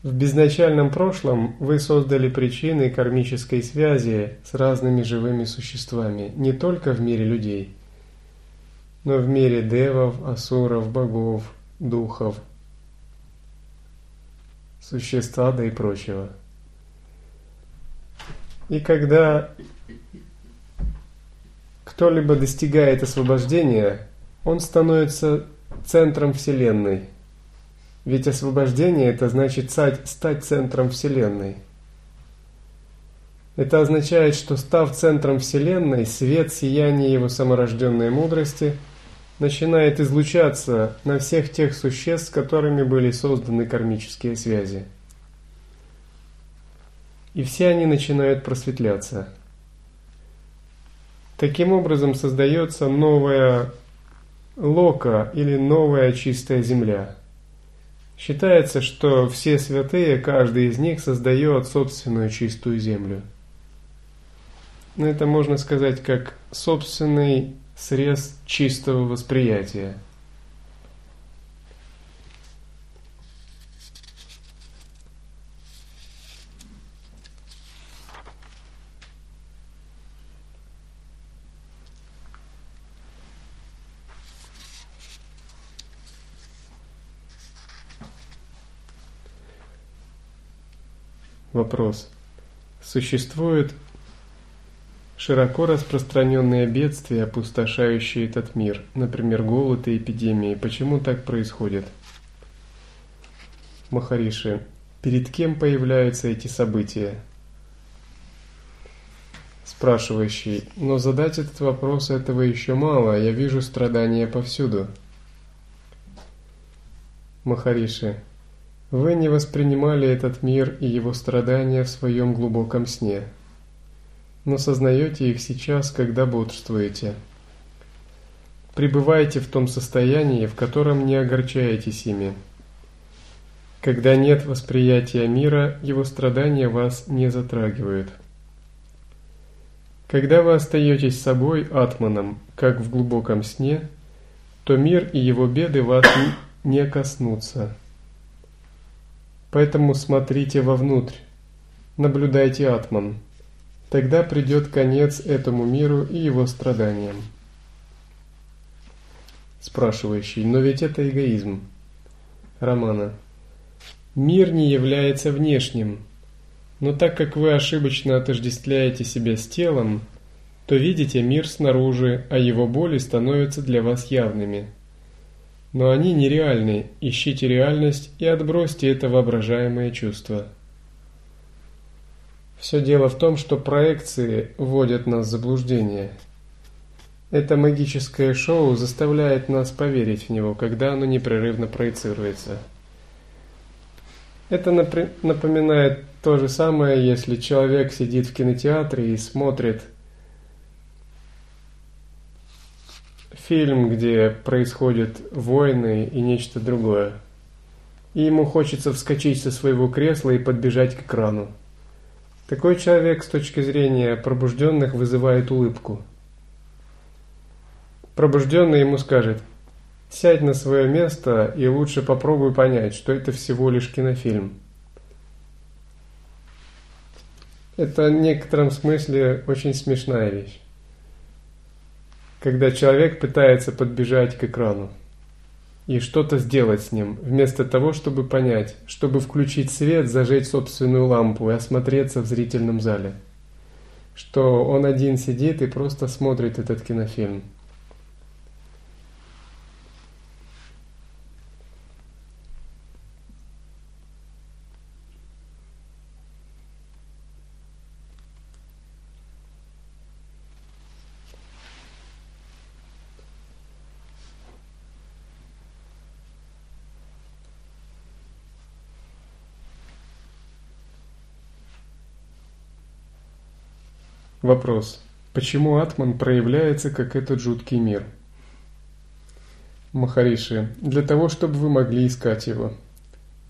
В 0.02 0.12
безначальном 0.12 0.90
прошлом 0.90 1.54
вы 1.60 1.78
создали 1.78 2.28
причины 2.28 2.90
кармической 2.90 3.62
связи 3.62 4.34
с 4.44 4.54
разными 4.54 5.02
живыми 5.02 5.44
существами, 5.44 6.32
не 6.34 6.52
только 6.52 6.92
в 6.92 7.00
мире 7.00 7.24
людей, 7.24 7.74
но 9.04 9.18
в 9.18 9.28
мире 9.28 9.62
девов, 9.62 10.16
асуров, 10.26 10.90
богов, 10.90 11.44
духов– 11.78 12.36
существ 14.82 15.38
ада 15.38 15.64
и 15.64 15.70
прочего. 15.70 16.28
И 18.68 18.80
когда 18.80 19.50
кто-либо 21.84 22.36
достигает 22.36 23.02
освобождения, 23.02 24.06
он 24.44 24.60
становится 24.60 25.46
центром 25.86 26.32
Вселенной. 26.32 27.08
Ведь 28.04 28.26
освобождение 28.26 29.08
это 29.08 29.28
значит 29.28 29.70
стать 29.70 30.44
центром 30.44 30.90
Вселенной. 30.90 31.56
Это 33.56 33.80
означает, 33.80 34.34
что 34.34 34.56
став 34.56 34.94
центром 34.96 35.38
Вселенной, 35.38 36.06
свет 36.06 36.52
сияния 36.52 37.12
его 37.12 37.28
саморожденной 37.28 38.10
мудрости– 38.10 38.76
начинает 39.42 40.00
излучаться 40.00 40.96
на 41.04 41.18
всех 41.18 41.50
тех 41.50 41.74
существ, 41.74 42.28
с 42.28 42.30
которыми 42.30 42.82
были 42.82 43.10
созданы 43.10 43.66
кармические 43.66 44.36
связи. 44.36 44.84
И 47.34 47.42
все 47.42 47.68
они 47.68 47.84
начинают 47.84 48.44
просветляться. 48.44 49.28
Таким 51.36 51.72
образом 51.72 52.14
создается 52.14 52.88
новая 52.88 53.70
лока 54.56 55.30
или 55.34 55.56
новая 55.56 56.12
чистая 56.12 56.62
земля. 56.62 57.16
Считается, 58.24 58.80
что 58.80 59.28
все 59.28 59.58
святые, 59.58 60.16
каждый 60.16 60.68
из 60.68 60.78
них 60.78 61.00
создает 61.00 61.66
собственную 61.66 62.30
чистую 62.30 62.78
землю. 62.78 63.22
Но 64.94 65.08
это 65.08 65.26
можно 65.26 65.56
сказать 65.56 66.00
как 66.04 66.34
собственный 66.52 67.56
срез 67.76 68.38
чистого 68.46 69.08
восприятия. 69.08 69.96
Вопрос. 91.52 92.08
Существуют 92.82 93.74
широко 95.18 95.66
распространенные 95.66 96.66
бедствия, 96.66 97.24
опустошающие 97.24 98.26
этот 98.26 98.54
мир, 98.54 98.82
например, 98.94 99.42
голод 99.42 99.86
и 99.86 99.98
эпидемии. 99.98 100.54
Почему 100.54 100.98
так 100.98 101.24
происходит? 101.24 101.84
Махариши, 103.90 104.66
перед 105.02 105.30
кем 105.30 105.54
появляются 105.54 106.28
эти 106.28 106.48
события? 106.48 107.14
Спрашивающий, 109.64 110.68
но 110.76 110.98
задать 110.98 111.38
этот 111.38 111.60
вопрос 111.60 112.10
этого 112.10 112.40
еще 112.40 112.74
мало, 112.74 113.18
я 113.18 113.30
вижу 113.30 113.60
страдания 113.60 114.26
повсюду. 114.26 114.88
Махариши, 117.44 118.22
вы 118.92 119.14
не 119.14 119.30
воспринимали 119.30 120.06
этот 120.06 120.42
мир 120.42 120.76
и 120.78 120.86
его 120.86 121.14
страдания 121.14 121.82
в 121.82 121.88
своем 121.88 122.34
глубоком 122.34 122.86
сне, 122.86 123.22
но 124.44 124.58
сознаете 124.58 125.30
их 125.30 125.40
сейчас, 125.40 125.90
когда 125.90 126.26
бодрствуете. 126.26 127.14
Пребывайте 128.74 129.40
в 129.40 129.48
том 129.48 129.66
состоянии, 129.66 130.46
в 130.46 130.54
котором 130.54 131.06
не 131.06 131.16
огорчаетесь 131.16 132.04
ими. 132.06 132.34
Когда 133.80 134.14
нет 134.14 134.44
восприятия 134.44 135.26
мира, 135.26 135.78
его 135.82 136.04
страдания 136.04 136.68
вас 136.68 137.08
не 137.08 137.30
затрагивают. 137.30 138.10
Когда 140.06 140.42
вы 140.42 140.52
остаетесь 140.52 141.20
собой, 141.20 141.66
атманом, 141.72 142.38
как 142.56 142.80
в 142.80 142.90
глубоком 142.90 143.42
сне, 143.42 143.88
то 144.64 144.76
мир 144.76 145.08
и 145.14 145.18
его 145.18 145.46
беды 145.46 145.82
вас 145.82 146.04
не 146.62 146.86
коснутся. 146.86 147.74
Поэтому 149.52 149.94
смотрите 149.94 150.62
вовнутрь, 150.62 151.14
наблюдайте 151.98 152.70
атман. 152.70 153.16
Тогда 153.90 154.22
придет 154.22 154.68
конец 154.68 155.20
этому 155.20 155.66
миру 155.66 156.04
и 156.04 156.16
его 156.16 156.46
страданиям. 156.46 157.16
Спрашивающий, 159.60 160.44
но 160.44 160.58
ведь 160.58 160.82
это 160.82 161.06
эгоизм. 161.06 161.60
Романа. 162.60 163.12
Мир 164.14 164.52
не 164.52 164.70
является 164.70 165.30
внешним, 165.30 165.98
но 166.80 166.94
так 166.94 167.14
как 167.14 167.36
вы 167.36 167.52
ошибочно 167.52 168.16
отождествляете 168.16 169.04
себя 169.04 169.36
с 169.36 169.46
телом, 169.46 170.00
то 170.66 170.76
видите 170.76 171.20
мир 171.20 171.46
снаружи, 171.46 172.24
а 172.30 172.38
его 172.38 172.66
боли 172.66 172.96
становятся 172.96 173.60
для 173.60 173.82
вас 173.82 174.10
явными– 174.10 174.70
но 175.72 175.90
они 175.90 176.12
нереальны, 176.12 176.90
ищите 177.00 177.48
реальность 177.48 178.10
и 178.18 178.26
отбросьте 178.26 178.90
это 178.90 179.08
воображаемое 179.08 179.90
чувство. 179.90 180.46
Все 182.58 182.80
дело 182.80 183.08
в 183.08 183.18
том, 183.18 183.36
что 183.36 183.56
проекции 183.56 184.50
вводят 184.58 185.06
нас 185.06 185.26
в 185.26 185.30
заблуждение. 185.30 186.12
Это 187.30 187.56
магическое 187.56 188.34
шоу 188.34 188.76
заставляет 188.76 189.48
нас 189.48 189.70
поверить 189.70 190.28
в 190.28 190.30
него, 190.30 190.54
когда 190.54 190.92
оно 190.92 191.06
непрерывно 191.06 191.66
проецируется. 191.66 192.58
Это 194.50 194.70
напоминает 194.70 196.04
то 196.22 196.36
же 196.36 196.48
самое, 196.50 197.04
если 197.04 197.36
человек 197.36 197.90
сидит 197.90 198.26
в 198.26 198.34
кинотеатре 198.34 199.14
и 199.14 199.16
смотрит 199.16 199.82
фильм, 203.48 203.90
где 203.90 204.30
происходят 204.30 205.20
войны 205.32 206.08
и 206.10 206.20
нечто 206.20 206.60
другое. 206.60 207.12
И 208.14 208.22
ему 208.22 208.44
хочется 208.44 208.92
вскочить 208.92 209.42
со 209.42 209.50
своего 209.50 209.88
кресла 209.88 210.30
и 210.30 210.38
подбежать 210.38 210.94
к 210.94 211.02
экрану. 211.02 211.48
Такой 212.48 212.76
человек 212.76 213.24
с 213.24 213.28
точки 213.28 213.60
зрения 213.60 214.16
пробужденных 214.16 214.94
вызывает 214.94 215.50
улыбку. 215.50 216.02
Пробужденный 218.14 218.80
ему 218.80 218.98
скажет, 218.98 219.42
сядь 220.10 220.42
на 220.42 220.52
свое 220.52 220.86
место 220.86 221.54
и 221.56 221.66
лучше 221.66 222.02
попробуй 222.02 222.52
понять, 222.52 222.94
что 222.94 223.12
это 223.12 223.32
всего 223.32 223.70
лишь 223.70 223.90
кинофильм. 223.90 224.52
Это 227.78 228.08
в 228.08 228.10
некотором 228.10 228.70
смысле 228.70 229.42
очень 229.46 229.72
смешная 229.72 230.28
вещь 230.28 230.61
когда 232.42 232.72
человек 232.72 233.20
пытается 233.20 233.70
подбежать 233.70 234.36
к 234.36 234.44
экрану 234.44 234.90
и 235.86 236.00
что-то 236.00 236.38
сделать 236.38 236.82
с 236.82 236.92
ним, 236.92 237.16
вместо 237.22 237.64
того, 237.64 237.92
чтобы 237.92 238.24
понять, 238.24 238.74
чтобы 238.86 239.20
включить 239.20 239.70
свет, 239.70 240.10
зажечь 240.10 240.48
собственную 240.48 241.06
лампу 241.06 241.50
и 241.50 241.54
осмотреться 241.54 242.20
в 242.20 242.26
зрительном 242.26 242.80
зале, 242.80 243.14
что 244.14 244.64
он 244.64 244.84
один 244.84 245.18
сидит 245.18 245.62
и 245.62 245.66
просто 245.66 246.08
смотрит 246.08 246.58
этот 246.58 246.82
кинофильм. 246.82 247.42
Вопрос. 274.52 275.00
Почему 275.32 275.78
Атман 275.78 276.18
проявляется 276.18 276.90
как 276.90 277.16
этот 277.16 277.40
жуткий 277.40 277.78
мир? 277.78 278.04
Махариши, 279.94 280.74
для 280.76 281.00
того, 281.00 281.30
чтобы 281.30 281.54
вы 281.54 281.70
могли 281.70 282.06
искать 282.06 282.48
его. 282.48 282.74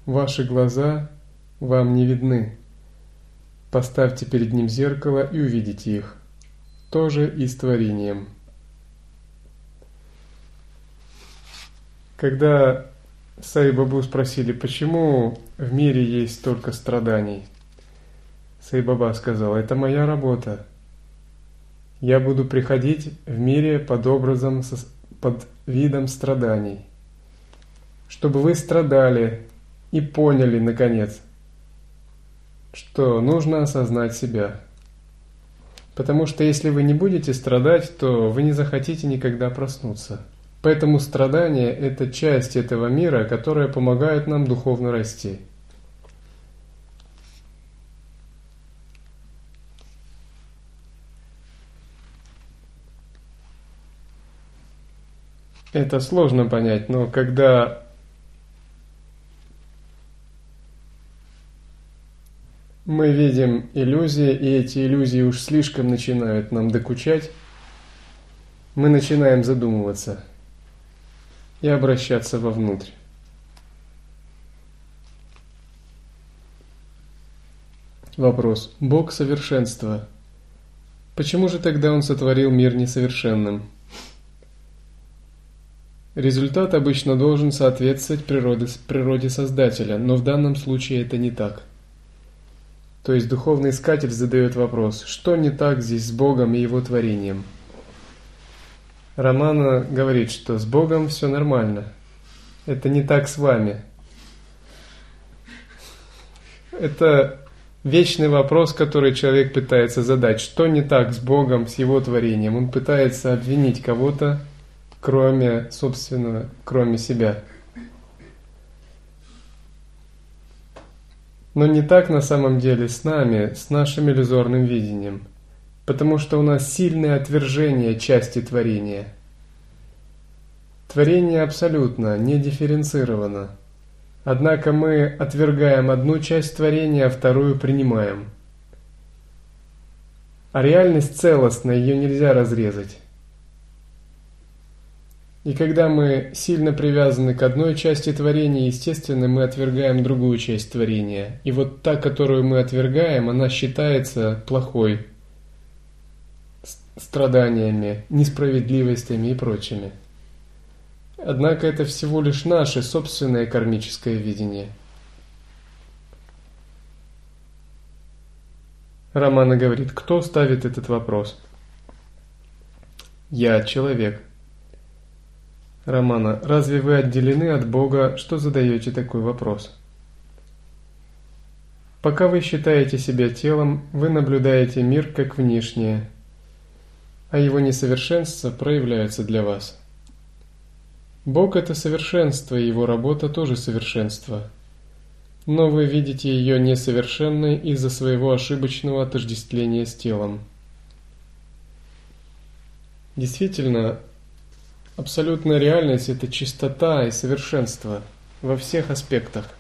Ваши 0.06 0.44
глаза 0.44 1.10
вам 1.58 1.96
не 1.96 2.06
видны. 2.06 2.56
Поставьте 3.72 4.26
перед 4.26 4.52
ним 4.52 4.68
зеркало 4.68 5.28
и 5.28 5.40
увидите 5.40 5.96
их. 5.96 6.16
Тоже 6.92 7.28
и 7.36 7.48
с 7.48 7.56
творением. 7.56 8.28
Когда 12.16 12.86
Сайбабу 13.40 14.00
спросили, 14.04 14.52
почему 14.52 15.40
в 15.58 15.72
мире 15.72 16.04
есть 16.04 16.36
столько 16.36 16.70
страданий, 16.70 17.42
Сайбаба 18.60 19.12
сказал, 19.14 19.56
это 19.56 19.74
моя 19.74 20.06
работа. 20.06 20.64
Я 22.02 22.18
буду 22.18 22.44
приходить 22.44 23.12
в 23.26 23.38
мире 23.38 23.78
под 23.78 24.08
образом, 24.08 24.62
под 25.20 25.46
видом 25.66 26.08
страданий, 26.08 26.80
чтобы 28.08 28.40
вы 28.42 28.56
страдали 28.56 29.46
и 29.92 30.00
поняли, 30.00 30.58
наконец, 30.58 31.20
что 32.72 33.20
нужно 33.20 33.62
осознать 33.62 34.16
себя. 34.16 34.62
Потому 35.94 36.26
что 36.26 36.42
если 36.42 36.70
вы 36.70 36.82
не 36.82 36.92
будете 36.92 37.32
страдать, 37.32 37.96
то 37.96 38.30
вы 38.30 38.42
не 38.42 38.50
захотите 38.50 39.06
никогда 39.06 39.48
проснуться. 39.48 40.22
Поэтому 40.60 40.98
страдание– 40.98 41.70
это 41.70 42.10
часть 42.10 42.56
этого 42.56 42.88
мира, 42.88 43.22
которая 43.22 43.68
помогает 43.68 44.26
нам 44.26 44.44
духовно 44.44 44.90
расти. 44.90 45.38
Это 55.72 56.00
сложно 56.00 56.46
понять, 56.46 56.90
но 56.90 57.06
когда 57.06 57.82
мы 62.84 63.10
видим 63.10 63.70
иллюзии, 63.72 64.32
и 64.32 64.48
эти 64.56 64.80
иллюзии 64.80 65.22
уж 65.22 65.40
слишком 65.40 65.88
начинают 65.88 66.52
нам 66.52 66.70
докучать, 66.70 67.30
мы 68.74 68.90
начинаем 68.90 69.44
задумываться 69.44 70.24
и 71.62 71.68
обращаться 71.68 72.38
вовнутрь. 72.38 72.90
Вопрос. 78.18 78.74
Бог 78.78 79.10
совершенства. 79.10 80.06
Почему 81.16 81.48
же 81.48 81.58
тогда 81.58 81.92
Он 81.92 82.02
сотворил 82.02 82.50
мир 82.50 82.74
несовершенным? 82.74 83.70
Результат 86.14 86.74
обычно 86.74 87.16
должен 87.16 87.52
соответствовать 87.52 88.26
природе, 88.26 88.66
природе 88.86 89.30
Создателя, 89.30 89.96
но 89.96 90.16
в 90.16 90.24
данном 90.24 90.56
случае 90.56 91.02
это 91.02 91.16
не 91.16 91.30
так. 91.30 91.62
То 93.02 93.14
есть 93.14 93.28
духовный 93.28 93.70
искатель 93.70 94.10
задает 94.10 94.54
вопрос, 94.54 95.04
что 95.04 95.36
не 95.36 95.50
так 95.50 95.82
здесь 95.82 96.06
с 96.06 96.12
Богом 96.12 96.54
и 96.54 96.60
Его 96.60 96.82
творением? 96.82 97.44
Романа 99.16 99.80
говорит, 99.80 100.30
что 100.30 100.58
с 100.58 100.66
Богом 100.66 101.08
все 101.08 101.28
нормально. 101.28 101.84
Это 102.66 102.90
не 102.90 103.02
так 103.02 103.26
с 103.26 103.38
вами. 103.38 103.82
Это 106.72 107.40
вечный 107.84 108.28
вопрос, 108.28 108.72
который 108.74 109.14
человек 109.14 109.54
пытается 109.54 110.02
задать. 110.02 110.40
Что 110.40 110.66
не 110.66 110.82
так 110.82 111.12
с 111.12 111.18
Богом, 111.18 111.66
с 111.66 111.74
Его 111.76 112.00
творением? 112.00 112.56
Он 112.56 112.70
пытается 112.70 113.32
обвинить 113.32 113.82
кого-то, 113.82 114.40
кроме, 115.02 115.70
собственно, 115.70 116.48
кроме 116.64 116.96
себя. 116.96 117.40
Но 121.54 121.66
не 121.66 121.82
так 121.82 122.08
на 122.08 122.22
самом 122.22 122.58
деле 122.58 122.88
с 122.88 123.04
нами, 123.04 123.52
с 123.52 123.68
нашим 123.68 124.08
иллюзорным 124.08 124.64
видением, 124.64 125.24
потому 125.84 126.16
что 126.16 126.38
у 126.38 126.42
нас 126.42 126.72
сильное 126.72 127.16
отвержение 127.16 128.00
части 128.00 128.40
творения. 128.40 129.08
Творение 130.88 131.42
абсолютно 131.42 132.16
не 132.16 132.38
дифференцировано– 132.38 133.50
Однако 134.24 134.72
мы 134.72 135.06
отвергаем 135.06 135.90
одну 135.90 136.18
часть 136.20 136.56
творения, 136.56 137.06
а 137.06 137.10
вторую 137.10 137.58
принимаем. 137.58 138.26
А 140.52 140.62
реальность 140.62 141.18
целостна, 141.18 141.72
ее 141.72 141.96
нельзя 141.96 142.32
разрезать. 142.32 142.98
И 145.44 145.54
когда 145.54 145.88
мы 145.88 146.30
сильно 146.34 146.72
привязаны 146.72 147.34
к 147.34 147.42
одной 147.42 147.74
части 147.74 148.12
творения, 148.12 148.66
естественно, 148.66 149.26
мы 149.26 149.42
отвергаем 149.42 150.04
другую 150.04 150.38
часть 150.38 150.70
творения. 150.70 151.40
И 151.42 151.50
вот 151.50 151.82
та, 151.82 151.96
которую 151.96 152.44
мы 152.44 152.60
отвергаем, 152.60 153.28
она 153.28 153.48
считается 153.48 154.40
плохой, 154.46 155.06
страданиями, 156.96 158.04
несправедливостями 158.08 159.28
и 159.28 159.34
прочими. 159.34 159.90
Однако 161.18 161.66
это 161.66 161.84
всего 161.84 162.20
лишь 162.20 162.44
наше 162.44 162.82
собственное 162.82 163.46
кармическое 163.46 164.14
видение. 164.14 164.68
Романа 169.12 169.56
говорит, 169.56 169.92
кто 169.92 170.22
ставит 170.22 170.64
этот 170.64 170.88
вопрос? 170.88 171.38
Я 173.30 173.62
человек. 173.62 174.22
Романа, 175.84 176.40
разве 176.44 176.80
вы 176.80 176.96
отделены 176.96 177.50
от 177.50 177.68
Бога, 177.68 178.16
что 178.16 178.38
задаете 178.38 178.90
такой 178.90 179.20
вопрос? 179.20 179.76
Пока 182.02 182.28
вы 182.28 182.40
считаете 182.40 182.98
себя 182.98 183.28
телом, 183.28 183.82
вы 183.92 184.08
наблюдаете 184.08 184.82
мир 184.82 185.12
как 185.12 185.38
внешнее, 185.38 186.08
а 187.30 187.38
его 187.38 187.60
несовершенства 187.60 188.50
проявляются 188.50 189.24
для 189.24 189.42
вас– 189.42 189.78
Бог– 191.24 191.54
это 191.56 191.74
совершенство, 191.74 192.56
и 192.56 192.66
Его 192.66 192.84
работа 192.84 193.28
тоже 193.28 193.56
совершенство. 193.56 194.48
Но 195.46 195.70
вы 195.70 195.86
видите 195.86 196.32
ее 196.32 196.58
несовершенной 196.58 197.56
из-за 197.58 197.90
своего 197.90 198.32
ошибочного 198.32 199.02
отождествления 199.02 199.86
с 199.86 199.94
телом. 199.94 200.40
Действительно, 203.14 203.98
абсолютная 204.96 205.58
реальность– 205.58 206.08
это 206.10 206.28
чистота 206.28 207.06
и 207.06 207.10
совершенство 207.10 208.02
во 208.40 208.56
всех 208.56 208.90
аспектах. 208.90 209.50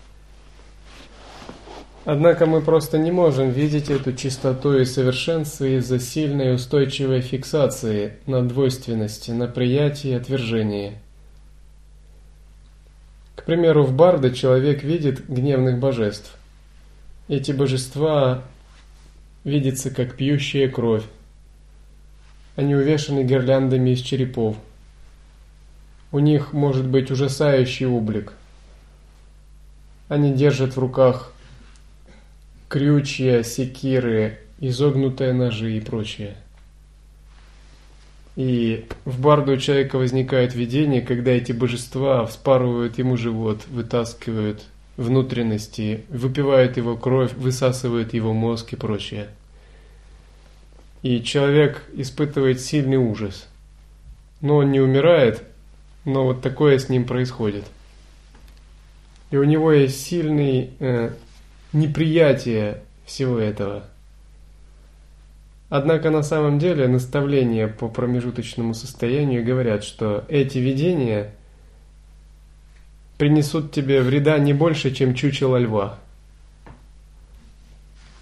Однако 2.04 2.46
мы 2.46 2.62
просто 2.62 2.98
не 2.98 3.12
можем 3.12 3.50
видеть 3.50 3.88
эту 3.88 4.12
чистоту 4.12 4.76
и 4.78 4.84
совершенство 4.84 5.64
из-за 5.64 6.00
сильной 6.00 6.54
устойчивой 6.54 7.20
фиксации 7.20 8.14
на 8.26 8.42
двойственности, 8.42 9.30
на 9.30 9.46
приятии 9.46 10.10
и 10.10 10.14
отвержении– 10.14 10.98
к 13.42 13.44
примеру, 13.44 13.82
в 13.82 13.92
Барда 13.92 14.30
человек 14.30 14.84
видит 14.84 15.28
гневных 15.28 15.80
божеств. 15.80 16.36
Эти 17.26 17.50
божества 17.50 18.44
видятся 19.42 19.90
как 19.90 20.14
пьющая 20.14 20.68
кровь. 20.68 21.02
Они 22.54 22.76
увешаны 22.76 23.24
гирляндами 23.24 23.90
из 23.90 24.00
черепов. 24.00 24.56
У 26.12 26.18
них 26.18 26.52
может 26.52 26.86
быть 26.86 27.10
ужасающий 27.10 27.86
облик. 27.86 28.34
Они 30.08 30.30
держат 30.32 30.76
в 30.76 30.78
руках 30.78 31.32
крючья, 32.68 33.42
секиры, 33.42 34.38
изогнутые 34.60 35.32
ножи 35.32 35.78
и 35.78 35.80
прочее. 35.80 36.36
И 38.36 38.86
в 39.06 39.20
барду 39.20 39.52
у 39.52 39.56
человека 39.56 39.96
возникает 39.96 40.54
видение, 40.54 41.00
когда 41.00 41.30
эти 41.30 41.52
божества 41.52 42.26
вспарывают 42.26 42.98
ему 42.98 43.16
живот, 43.16 43.66
вытаскивают 43.68 44.64
внутренности, 44.98 46.04
выпивают 46.10 46.76
его 46.76 46.94
кровь, 46.94 47.32
высасывают 47.34 48.12
его 48.12 48.34
мозг 48.34 48.74
и 48.74 48.76
прочее. 48.76 49.28
И 51.02 51.22
человек 51.22 51.82
испытывает 51.94 52.60
сильный 52.60 52.98
ужас. 52.98 53.48
Но 54.42 54.56
он 54.56 54.72
не 54.72 54.80
умирает, 54.80 55.42
но 56.04 56.24
вот 56.24 56.42
такое 56.42 56.78
с 56.78 56.88
ним 56.88 57.04
происходит. 57.04 57.64
И 59.30 59.36
у 59.36 59.44
него 59.44 59.72
есть 59.72 60.04
сильное 60.04 60.70
э, 60.78 61.10
неприятие 61.72 62.82
всего 63.06 63.38
этого– 63.38 63.84
Однако 65.74 66.10
на 66.10 66.22
самом 66.22 66.58
деле 66.58 66.86
наставления 66.86 67.66
по 67.66 67.88
промежуточному 67.88 68.74
состоянию 68.74 69.42
говорят, 69.42 69.84
что 69.84 70.22
эти 70.28 70.58
видения 70.58 71.32
принесут 73.16 73.72
тебе 73.72 74.02
вреда 74.02 74.38
не 74.38 74.52
больше, 74.52 74.90
чем 74.94 75.14
чучело 75.14 75.56
льва. 75.56 75.98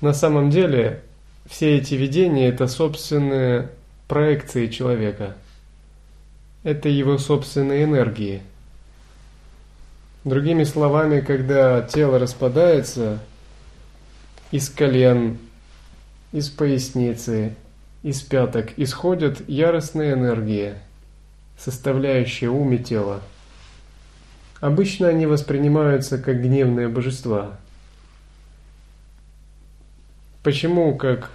На 0.00 0.12
самом 0.12 0.50
деле 0.50 1.02
все 1.44 1.76
эти 1.76 1.94
видения– 1.94 2.48
это 2.50 2.68
собственные 2.68 3.70
проекции 4.06 4.68
человека. 4.68 5.34
Это 6.62 6.88
его 6.88 7.18
собственные 7.18 7.84
энергии. 7.84 8.42
Другими 10.24 10.64
словами, 10.64 11.20
когда 11.20 11.82
тело 11.82 12.18
распадается, 12.18 13.20
из 14.50 14.68
колен– 14.68 15.38
из 16.32 16.48
поясницы, 16.48 17.56
из 18.02 18.22
пяток 18.22 18.70
исходят 18.76 19.48
яростные 19.48 20.12
энергии, 20.12 20.74
составляющие 21.58 22.50
ум 22.50 22.72
и 22.72 22.78
тело. 22.78 23.20
Обычно 24.60 25.08
они 25.08 25.26
воспринимаются 25.26 26.18
как 26.18 26.42
гневные 26.42 26.88
божества. 26.88 27.58
Почему 30.42 30.94
как 30.94 31.30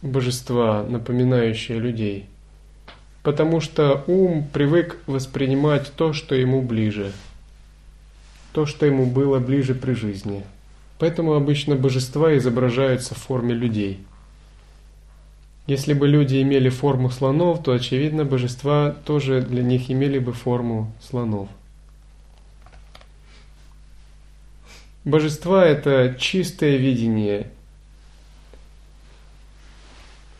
божества, 0.00 0.84
напоминающие 0.84 1.78
людей? 1.78 2.28
Потому 3.26 3.60
что 3.60 4.04
ум 4.06 4.46
привык 4.52 4.98
воспринимать 5.08 5.92
то, 5.96 6.12
что 6.12 6.36
ему 6.36 6.62
ближе, 6.62 7.10
то, 8.52 8.66
что 8.66 8.86
ему 8.86 9.04
было 9.04 9.40
ближе 9.40 9.74
при 9.74 9.94
жизни. 9.94 10.44
Поэтому 11.00 11.34
обычно 11.34 11.74
божества 11.74 12.38
изображаются 12.38 13.16
в 13.16 13.18
форме 13.18 13.52
людей– 13.52 13.98
если 15.66 15.94
бы 15.94 16.06
люди 16.06 16.40
имели 16.40 16.68
форму 16.68 17.10
слонов, 17.10 17.64
то, 17.64 17.72
очевидно, 17.72 18.24
божества 18.24 18.94
тоже 19.04 19.40
для 19.40 19.64
них 19.64 19.90
имели 19.90 20.20
бы 20.20 20.32
форму 20.32 20.92
слонов. 21.02 21.48
Божества– 25.04 25.64
это 25.66 26.14
чистое 26.20 26.76
видение. 26.76 27.50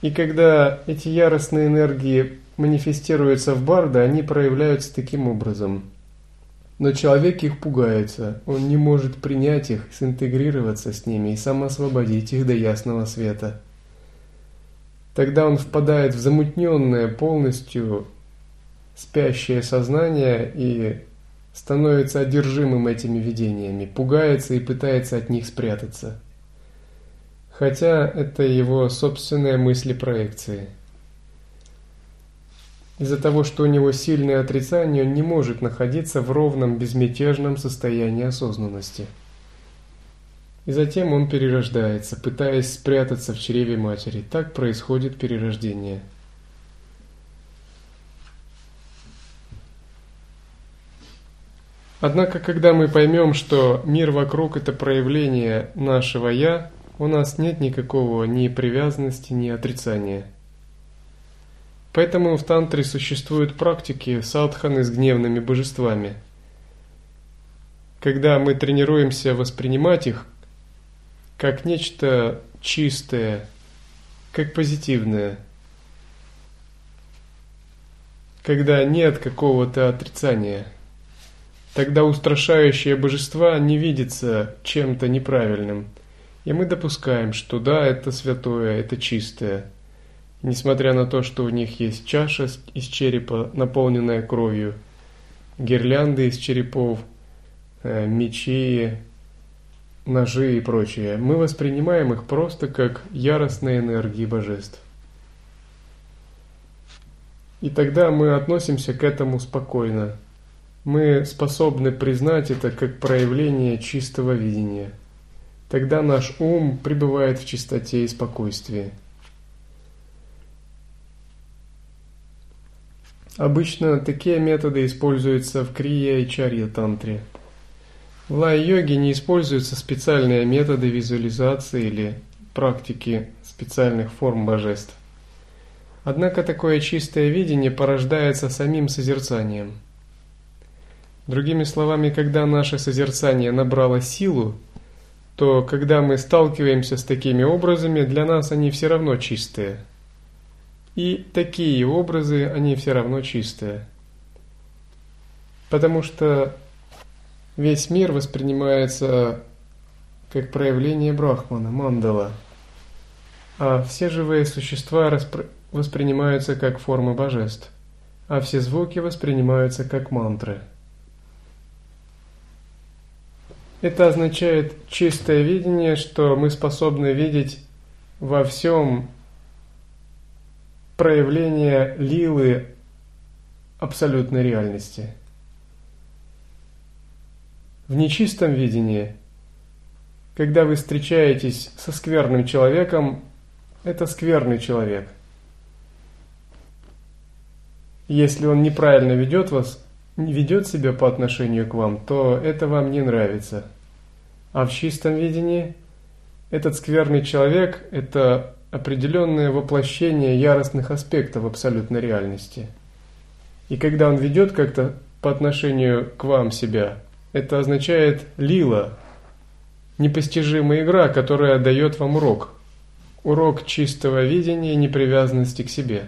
И 0.00 0.12
когда 0.12 0.78
эти 0.86 1.08
яростные 1.08 1.66
энергии 1.66 2.38
манифестируются 2.56 3.54
в 3.54 3.64
Барда, 3.64 4.02
они 4.02 4.22
проявляются 4.22 4.94
таким 4.94 5.28
образом. 5.28 5.84
Но 6.78 6.92
человек 6.92 7.42
их 7.42 7.60
пугается, 7.60 8.42
он 8.46 8.68
не 8.68 8.76
может 8.76 9.16
принять 9.16 9.70
их, 9.70 9.86
синтегрироваться 9.98 10.92
с 10.92 11.06
ними 11.06 11.32
и 11.32 11.36
сам 11.36 11.64
освободить 11.64 12.32
их 12.32 12.46
до 12.46 12.52
ясного 12.52 13.04
света– 13.04 13.60
Тогда 15.16 15.46
он 15.46 15.56
впадает 15.56 16.14
в 16.14 16.18
замутненное, 16.18 17.08
полностью 17.08 18.06
спящее 18.94 19.62
сознание 19.62 20.52
и 20.54 21.00
становится 21.54 22.20
одержимым 22.20 22.86
этими 22.86 23.18
видениями, 23.18 23.86
пугается 23.86 24.52
и 24.52 24.60
пытается 24.60 25.16
от 25.16 25.30
них 25.30 25.46
спрятаться. 25.46 26.20
Хотя 27.50 28.06
это 28.06 28.42
его 28.42 28.90
собственные 28.90 29.56
мысли 29.56 29.94
проекции. 29.94 30.68
Из-за 32.98 33.18
того, 33.18 33.44
что 33.44 33.64
у 33.64 33.66
него 33.66 33.92
сильное 33.92 34.40
отрицание, 34.40 35.04
он 35.04 35.14
не 35.14 35.22
может 35.22 35.60
находиться 35.60 36.22
в 36.22 36.30
ровном, 36.30 36.78
безмятежном 36.78 37.56
состоянии 37.56 38.24
осознанности– 38.24 39.06
и 40.66 40.72
затем 40.72 41.12
он 41.12 41.28
перерождается, 41.28 42.16
пытаясь 42.16 42.74
спрятаться 42.74 43.32
в 43.32 43.38
чреве 43.38 43.76
матери. 43.76 44.24
Так 44.28 44.52
происходит 44.52 45.16
перерождение. 45.16 46.00
Однако, 52.00 52.40
когда 52.40 52.74
мы 52.74 52.88
поймем, 52.88 53.32
что 53.32 53.80
мир 53.84 54.10
вокруг– 54.10 54.56
это 54.58 54.72
проявление 54.72 55.70
нашего 55.76 56.28
«я», 56.28 56.70
у 56.98 57.06
нас 57.06 57.38
нет 57.38 57.60
никакого 57.60 58.24
ни 58.24 58.48
привязанности, 58.48 59.32
ни 59.32 59.48
отрицания. 59.48 60.26
Поэтому 61.96 62.36
в 62.36 62.44
тантре 62.44 62.84
существуют 62.84 63.54
практики 63.54 64.20
садханы 64.20 64.84
с 64.84 64.90
гневными 64.90 65.40
божествами. 65.40 66.12
Когда 68.00 68.38
мы 68.38 68.54
тренируемся 68.54 69.34
воспринимать 69.34 70.06
их 70.06 70.26
как 71.38 71.64
нечто 71.64 72.42
чистое, 72.60 73.48
как 74.32 74.52
позитивное, 74.52 75.38
когда 78.42 78.84
нет 78.84 79.16
какого-то 79.16 79.88
отрицания, 79.88 80.66
тогда 81.72 82.04
устрашающее 82.04 82.94
божества 82.94 83.58
не 83.58 83.78
видится 83.78 84.56
чем-то 84.64 85.08
неправильным, 85.08 85.88
и 86.44 86.52
мы 86.52 86.66
допускаем, 86.66 87.32
что 87.32 87.58
да, 87.58 87.86
это 87.86 88.12
святое, 88.12 88.80
это 88.80 88.98
чистое. 88.98 89.70
Несмотря 90.46 90.92
на 90.92 91.06
то, 91.06 91.24
что 91.24 91.44
у 91.44 91.48
них 91.48 91.80
есть 91.80 92.06
чаша 92.06 92.46
из 92.72 92.84
черепа, 92.84 93.50
наполненная 93.52 94.22
кровью, 94.22 94.74
гирлянды 95.58 96.28
из 96.28 96.36
черепов, 96.36 97.00
э, 97.82 98.06
мечи, 98.06 98.92
ножи 100.06 100.56
и 100.56 100.60
прочее, 100.60 101.16
мы 101.16 101.36
воспринимаем 101.36 102.12
их 102.12 102.24
просто 102.24 102.68
как 102.68 103.02
яростные 103.10 103.80
энергии 103.80 104.24
божеств. 104.24 104.78
И 107.60 107.68
тогда 107.68 108.12
мы 108.12 108.34
относимся 108.34 108.94
к 108.94 109.02
этому 109.02 109.40
спокойно. 109.40 110.14
Мы 110.84 111.24
способны 111.24 111.90
признать 111.90 112.52
это 112.52 112.70
как 112.70 113.00
проявление 113.00 113.78
чистого 113.78 114.30
видения. 114.30 114.92
Тогда 115.68 116.02
наш 116.02 116.36
ум 116.38 116.78
пребывает 116.78 117.40
в 117.40 117.46
чистоте 117.46 118.04
и 118.04 118.08
спокойствии. 118.08 118.92
Обычно 123.36 124.00
такие 124.00 124.38
методы 124.38 124.86
используются 124.86 125.64
в 125.64 125.72
крия 125.72 126.18
и 126.18 126.28
чарья 126.28 126.66
тантре– 126.68 127.20
в 128.28 128.38
лай-йоге 128.38 128.96
не 128.96 129.12
используются 129.12 129.76
специальные 129.76 130.44
методы 130.44 130.88
визуализации 130.88 131.84
или 131.84 132.14
практики 132.54 133.28
специальных 133.44 134.10
форм 134.10 134.44
божеств. 134.46 134.92
Однако 136.02 136.42
такое 136.42 136.80
чистое 136.80 137.28
видение 137.28 137.70
порождается 137.70 138.48
самим 138.48 138.88
созерцанием. 138.88 139.74
Другими 141.28 141.62
словами, 141.62 142.10
когда 142.10 142.46
наше 142.46 142.80
созерцание 142.80 143.52
набрало 143.52 144.00
силу, 144.00 144.56
то 145.36 145.62
когда 145.62 146.02
мы 146.02 146.18
сталкиваемся 146.18 146.96
с 146.96 147.04
такими 147.04 147.44
образами, 147.44 148.02
для 148.02 148.24
нас 148.24 148.50
они 148.50 148.72
все 148.72 148.88
равно 148.88 149.16
чистые. 149.18 149.78
И 150.96 151.24
такие 151.32 151.86
образы, 151.86 152.46
они 152.46 152.74
все 152.74 152.92
равно 152.92 153.20
чистые. 153.20 153.86
Потому 155.70 156.02
что 156.02 156.56
Весь 157.56 157.88
мир 157.88 158.12
воспринимается 158.12 159.40
как 160.30 160.52
проявление 160.52 161.14
Брахмана, 161.14 161.70
мандала, 161.70 162.32
а 163.58 163.82
все 163.82 164.10
живые 164.10 164.44
существа 164.44 165.08
распро... 165.08 165.46
воспринимаются 165.72 166.54
как 166.54 166.78
формы 166.78 167.14
божеств, 167.14 167.70
а 168.28 168.40
все 168.40 168.60
звуки 168.60 168.98
воспринимаются 168.98 169.84
как 169.88 170.10
мантры. 170.10 170.60
Это 173.80 174.08
означает 174.08 174.74
чистое 174.88 175.40
видение, 175.40 175.96
что 175.96 176.36
мы 176.36 176.50
способны 176.50 177.14
видеть 177.14 177.60
во 178.20 178.44
всем 178.44 179.08
проявление 180.96 181.94
лилы 181.98 182.66
абсолютной 183.78 184.42
реальности– 184.42 185.10
в 187.88 187.94
нечистом 187.94 188.52
видении, 188.52 189.14
когда 190.36 190.64
вы 190.64 190.74
встречаетесь 190.74 191.70
со 191.76 191.92
скверным 191.92 192.44
человеком, 192.44 193.22
это 193.84 194.06
скверный 194.06 194.58
человек. 194.58 195.08
Если 198.08 198.46
он 198.46 198.62
неправильно 198.62 199.12
ведет 199.12 199.52
вас, 199.52 199.84
ведет 200.16 200.66
себя 200.66 200.92
по 200.92 201.06
отношению 201.06 201.66
к 201.68 201.74
вам, 201.74 202.04
то 202.04 202.36
это 202.36 202.66
вам 202.66 202.90
не 202.90 203.02
нравится. 203.02 203.64
А 204.52 204.66
в 204.66 204.72
чистом 204.72 205.14
видении 205.14 205.76
этот 206.50 206.74
скверный 206.74 207.24
человек– 207.24 207.84
это 207.92 208.55
определенное 208.76 209.50
воплощение 209.50 210.38
яростных 210.38 210.90
аспектов 210.90 211.44
абсолютной 211.44 212.00
реальности. 212.00 212.68
И 213.68 213.76
когда 213.76 214.08
он 214.08 214.16
ведет 214.16 214.52
как-то 214.52 214.94
по 215.20 215.30
отношению 215.30 216.10
к 216.16 216.24
вам 216.24 216.52
себя– 216.52 216.98
это 217.36 217.58
означает 217.58 218.24
лила, 218.38 218.94
непостижимая 219.98 220.84
игра, 220.84 221.08
которая 221.08 221.58
дает 221.58 221.98
вам 221.98 222.16
урок. 222.16 222.54
Урок 223.24 223.66
чистого 223.66 224.24
видения 224.24 224.72
и 224.72 224.76
непривязанности 224.76 225.60
к 225.60 225.68
себе. 225.68 226.04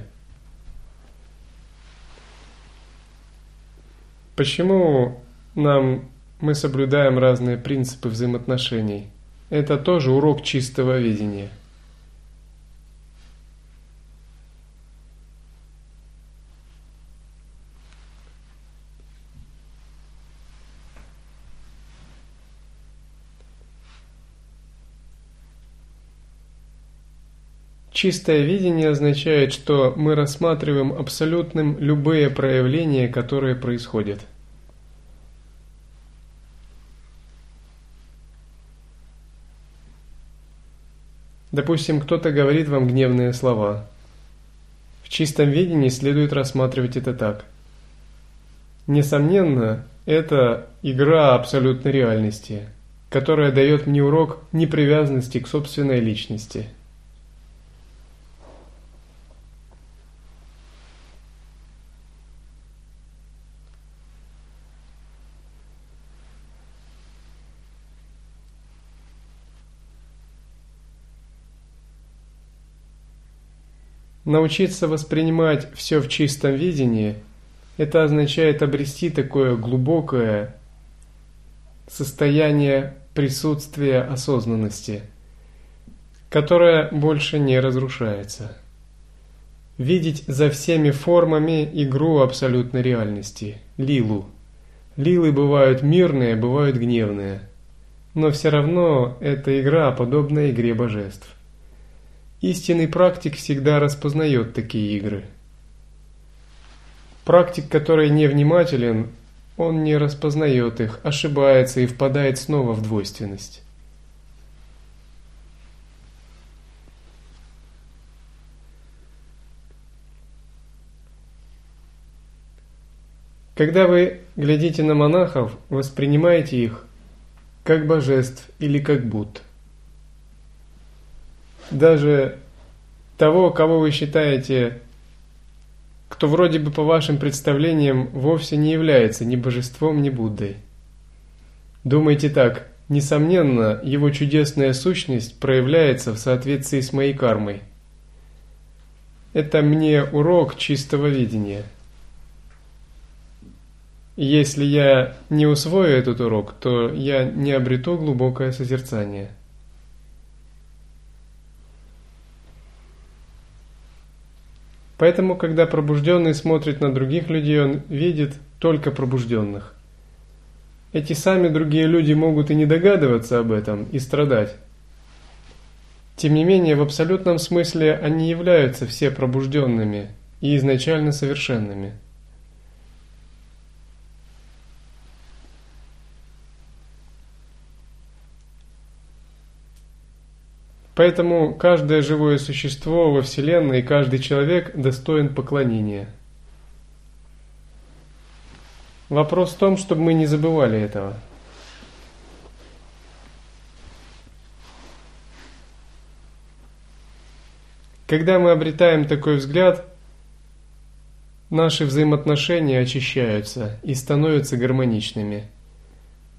Почему 4.36 5.20
нам 5.54 6.08
мы 6.40 6.54
соблюдаем 6.54 7.18
разные 7.18 7.58
принципы 7.58 8.08
взаимоотношений? 8.08 9.08
Это 9.50 9.76
тоже 9.76 10.12
урок 10.12 10.42
чистого 10.42 10.98
видения– 10.98 11.50
Чистое 28.00 28.44
видение 28.44 28.90
означает, 28.90 29.52
что 29.52 29.92
мы 29.96 30.14
рассматриваем 30.14 30.92
абсолютным 30.92 31.76
любые 31.80 32.30
проявления, 32.30 33.08
которые 33.08 33.56
происходят. 33.56 34.20
Допустим, 41.50 42.00
кто-то 42.00 42.30
говорит 42.30 42.68
вам 42.68 42.86
гневные 42.86 43.32
слова. 43.32 43.88
В 45.02 45.08
чистом 45.08 45.50
видении 45.50 45.88
следует 45.88 46.32
рассматривать 46.32 46.96
это 46.96 47.12
так. 47.12 47.46
Несомненно, 48.86 49.84
это 50.06 50.68
игра 50.82 51.34
абсолютной 51.34 51.90
реальности, 51.90 52.68
которая 53.10 53.50
дает 53.50 53.88
мне 53.88 54.04
урок 54.04 54.38
непривязанности 54.52 55.40
к 55.40 55.48
собственной 55.48 55.98
личности– 55.98 56.68
Научиться 74.28 74.88
воспринимать 74.88 75.72
все 75.72 76.00
в 76.00 76.08
чистом 76.10 76.54
видении– 76.54 77.14
это 77.78 78.04
означает 78.04 78.60
обрести 78.60 79.08
такое 79.08 79.56
глубокое 79.56 80.54
состояние 81.90 82.92
присутствия 83.14 84.02
осознанности, 84.02 85.00
которое 86.28 86.90
больше 86.90 87.38
не 87.38 87.58
разрушается. 87.58 88.54
Видеть 89.78 90.24
за 90.26 90.50
всеми 90.50 90.90
формами 90.90 91.66
игру 91.72 92.18
абсолютной 92.18 92.82
реальности– 92.82 93.56
лилу. 93.78 94.26
Лилы 94.98 95.32
бывают 95.32 95.82
мирные, 95.82 96.36
бывают 96.36 96.76
гневные, 96.76 97.40
но 98.12 98.30
все 98.30 98.50
равно 98.50 99.16
эта 99.22 99.58
игра 99.58 99.90
подобна 99.92 100.50
игре 100.50 100.74
божеств. 100.74 101.34
Истинный 102.40 102.86
практик 102.86 103.34
всегда 103.34 103.80
распознает 103.80 104.54
такие 104.54 104.96
игры. 104.96 105.24
Практик, 107.24 107.68
который 107.68 108.10
невнимателен, 108.10 109.10
он 109.56 109.82
не 109.82 109.96
распознает 109.96 110.80
их, 110.80 111.00
ошибается 111.02 111.80
и 111.80 111.86
впадает 111.86 112.38
снова 112.38 112.74
в 112.74 112.82
двойственность. 112.82 113.62
Когда 123.56 123.88
вы 123.88 124.20
глядите 124.36 124.84
на 124.84 124.94
монахов, 124.94 125.56
воспринимаете 125.68 126.56
их 126.56 126.84
как 127.64 127.88
божеств 127.88 128.48
или 128.60 128.78
как 128.78 129.04
будд– 129.04 129.42
даже 131.70 132.38
того, 133.16 133.50
кого 133.50 133.80
вы 133.80 133.90
считаете, 133.90 134.80
кто 136.08 136.28
вроде 136.28 136.58
бы 136.58 136.70
по 136.70 136.84
вашим 136.84 137.18
представлениям 137.18 138.08
вовсе 138.08 138.56
не 138.56 138.72
является 138.72 139.24
ни 139.24 139.36
божеством, 139.36 140.00
ни 140.00 140.10
Буддой. 140.10 140.56
Думайте 141.84 142.30
так, 142.30 142.68
несомненно, 142.88 143.80
его 143.82 144.10
чудесная 144.10 144.72
сущность 144.72 145.38
проявляется 145.38 146.12
в 146.12 146.18
соответствии 146.18 146.80
с 146.80 146.92
моей 146.92 147.14
кармой. 147.14 147.62
Это 149.32 149.62
мне 149.62 150.02
урок 150.04 150.56
чистого 150.56 151.06
видения. 151.06 151.64
Если 154.16 154.64
я 154.64 155.16
не 155.30 155.46
усвою 155.46 155.96
этот 155.96 156.20
урок, 156.20 156.54
то 156.54 156.92
я 156.92 157.24
не 157.24 157.52
обрету 157.52 157.96
глубокое 157.96 158.52
созерцание– 158.52 159.30
Поэтому, 164.98 165.36
когда 165.36 165.66
пробужденный 165.66 166.34
смотрит 166.34 166.80
на 166.80 166.92
других 166.92 167.30
людей, 167.30 167.60
он 167.60 167.82
видит 167.88 168.34
только 168.58 168.90
пробужденных. 168.90 169.74
Эти 170.92 171.12
сами 171.12 171.48
другие 171.48 171.86
люди 171.86 172.12
могут 172.12 172.50
и 172.50 172.54
не 172.54 172.66
догадываться 172.66 173.38
об 173.38 173.52
этом, 173.52 173.84
и 173.84 173.98
страдать. 173.98 174.56
Тем 176.16 176.34
не 176.34 176.44
менее, 176.44 176.74
в 176.74 176.82
абсолютном 176.82 177.38
смысле 177.38 177.94
они 177.94 178.28
являются 178.28 178.86
все 178.86 179.10
пробужденными 179.10 180.08
и 180.40 180.56
изначально 180.56 181.12
совершенными– 181.12 181.92
Поэтому 190.98 191.54
каждое 191.54 192.02
живое 192.02 192.38
существо 192.38 193.12
во 193.12 193.22
Вселенной 193.22 193.78
и 193.78 193.82
каждый 193.82 194.18
человек 194.18 194.74
достоин 194.74 195.32
поклонения. 195.32 196.08
Вопрос 199.08 199.52
в 199.52 199.58
том, 199.58 199.76
чтобы 199.76 200.02
мы 200.02 200.14
не 200.14 200.26
забывали 200.26 200.80
этого. 200.80 201.14
Когда 208.08 208.40
мы 208.40 208.50
обретаем 208.50 209.06
такой 209.06 209.36
взгляд, 209.36 209.86
наши 211.48 211.84
взаимоотношения 211.84 212.80
очищаются 212.80 213.78
и 213.84 213.94
становятся 213.94 214.56
гармоничными. 214.56 215.46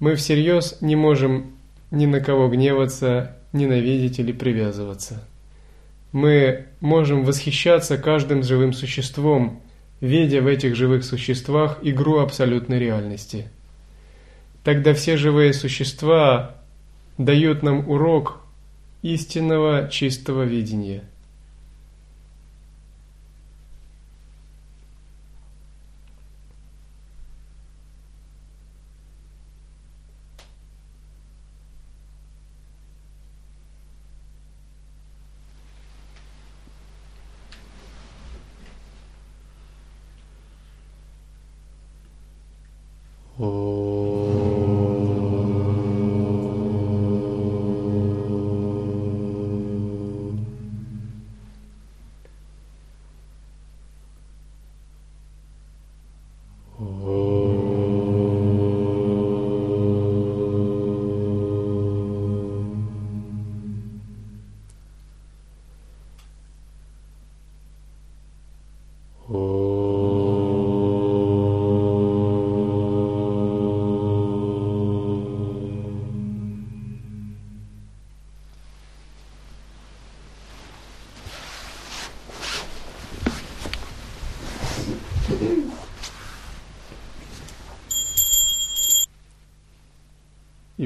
Мы 0.00 0.16
всерьез 0.16 0.76
не 0.82 0.96
можем 0.96 1.52
ни 1.90 2.04
на 2.04 2.20
кого 2.20 2.50
гневаться 2.50 3.39
ненавидеть 3.52 4.18
или 4.18 4.32
привязываться. 4.32 5.24
Мы 6.12 6.66
можем 6.80 7.24
восхищаться 7.24 7.98
каждым 7.98 8.42
живым 8.42 8.72
существом, 8.72 9.62
видя 10.00 10.42
в 10.42 10.46
этих 10.46 10.74
живых 10.74 11.04
существах 11.04 11.78
игру 11.82 12.18
абсолютной 12.18 12.78
реальности. 12.78 13.48
Тогда 14.64 14.94
все 14.94 15.16
живые 15.16 15.52
существа 15.52 16.56
дают 17.18 17.62
нам 17.62 17.88
урок 17.88 18.40
истинного 19.02 19.88
чистого 19.88 20.42
видения– 20.42 21.04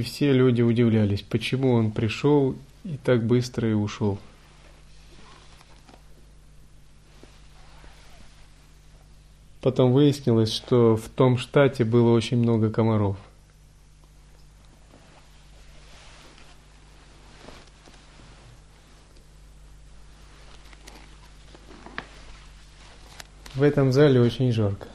все 0.05 0.33
люди 0.33 0.63
удивлялись, 0.63 1.23
почему 1.23 1.73
он 1.73 1.91
пришел 1.91 2.55
и 2.85 2.97
так 3.03 3.25
быстро 3.25 3.69
и 3.69 3.73
ушел. 3.73 4.19
Потом 9.61 9.93
выяснилось, 9.93 10.53
что 10.53 10.95
в 10.95 11.09
том 11.09 11.39
штате 11.39 11.85
было 11.85 12.13
очень 12.13 12.37
много 12.37 12.71
комаров. 12.71 13.17
В 23.55 23.63
этом 23.63 23.93
зале 23.93 24.21
очень 24.21 24.53
жарко. 24.53 24.89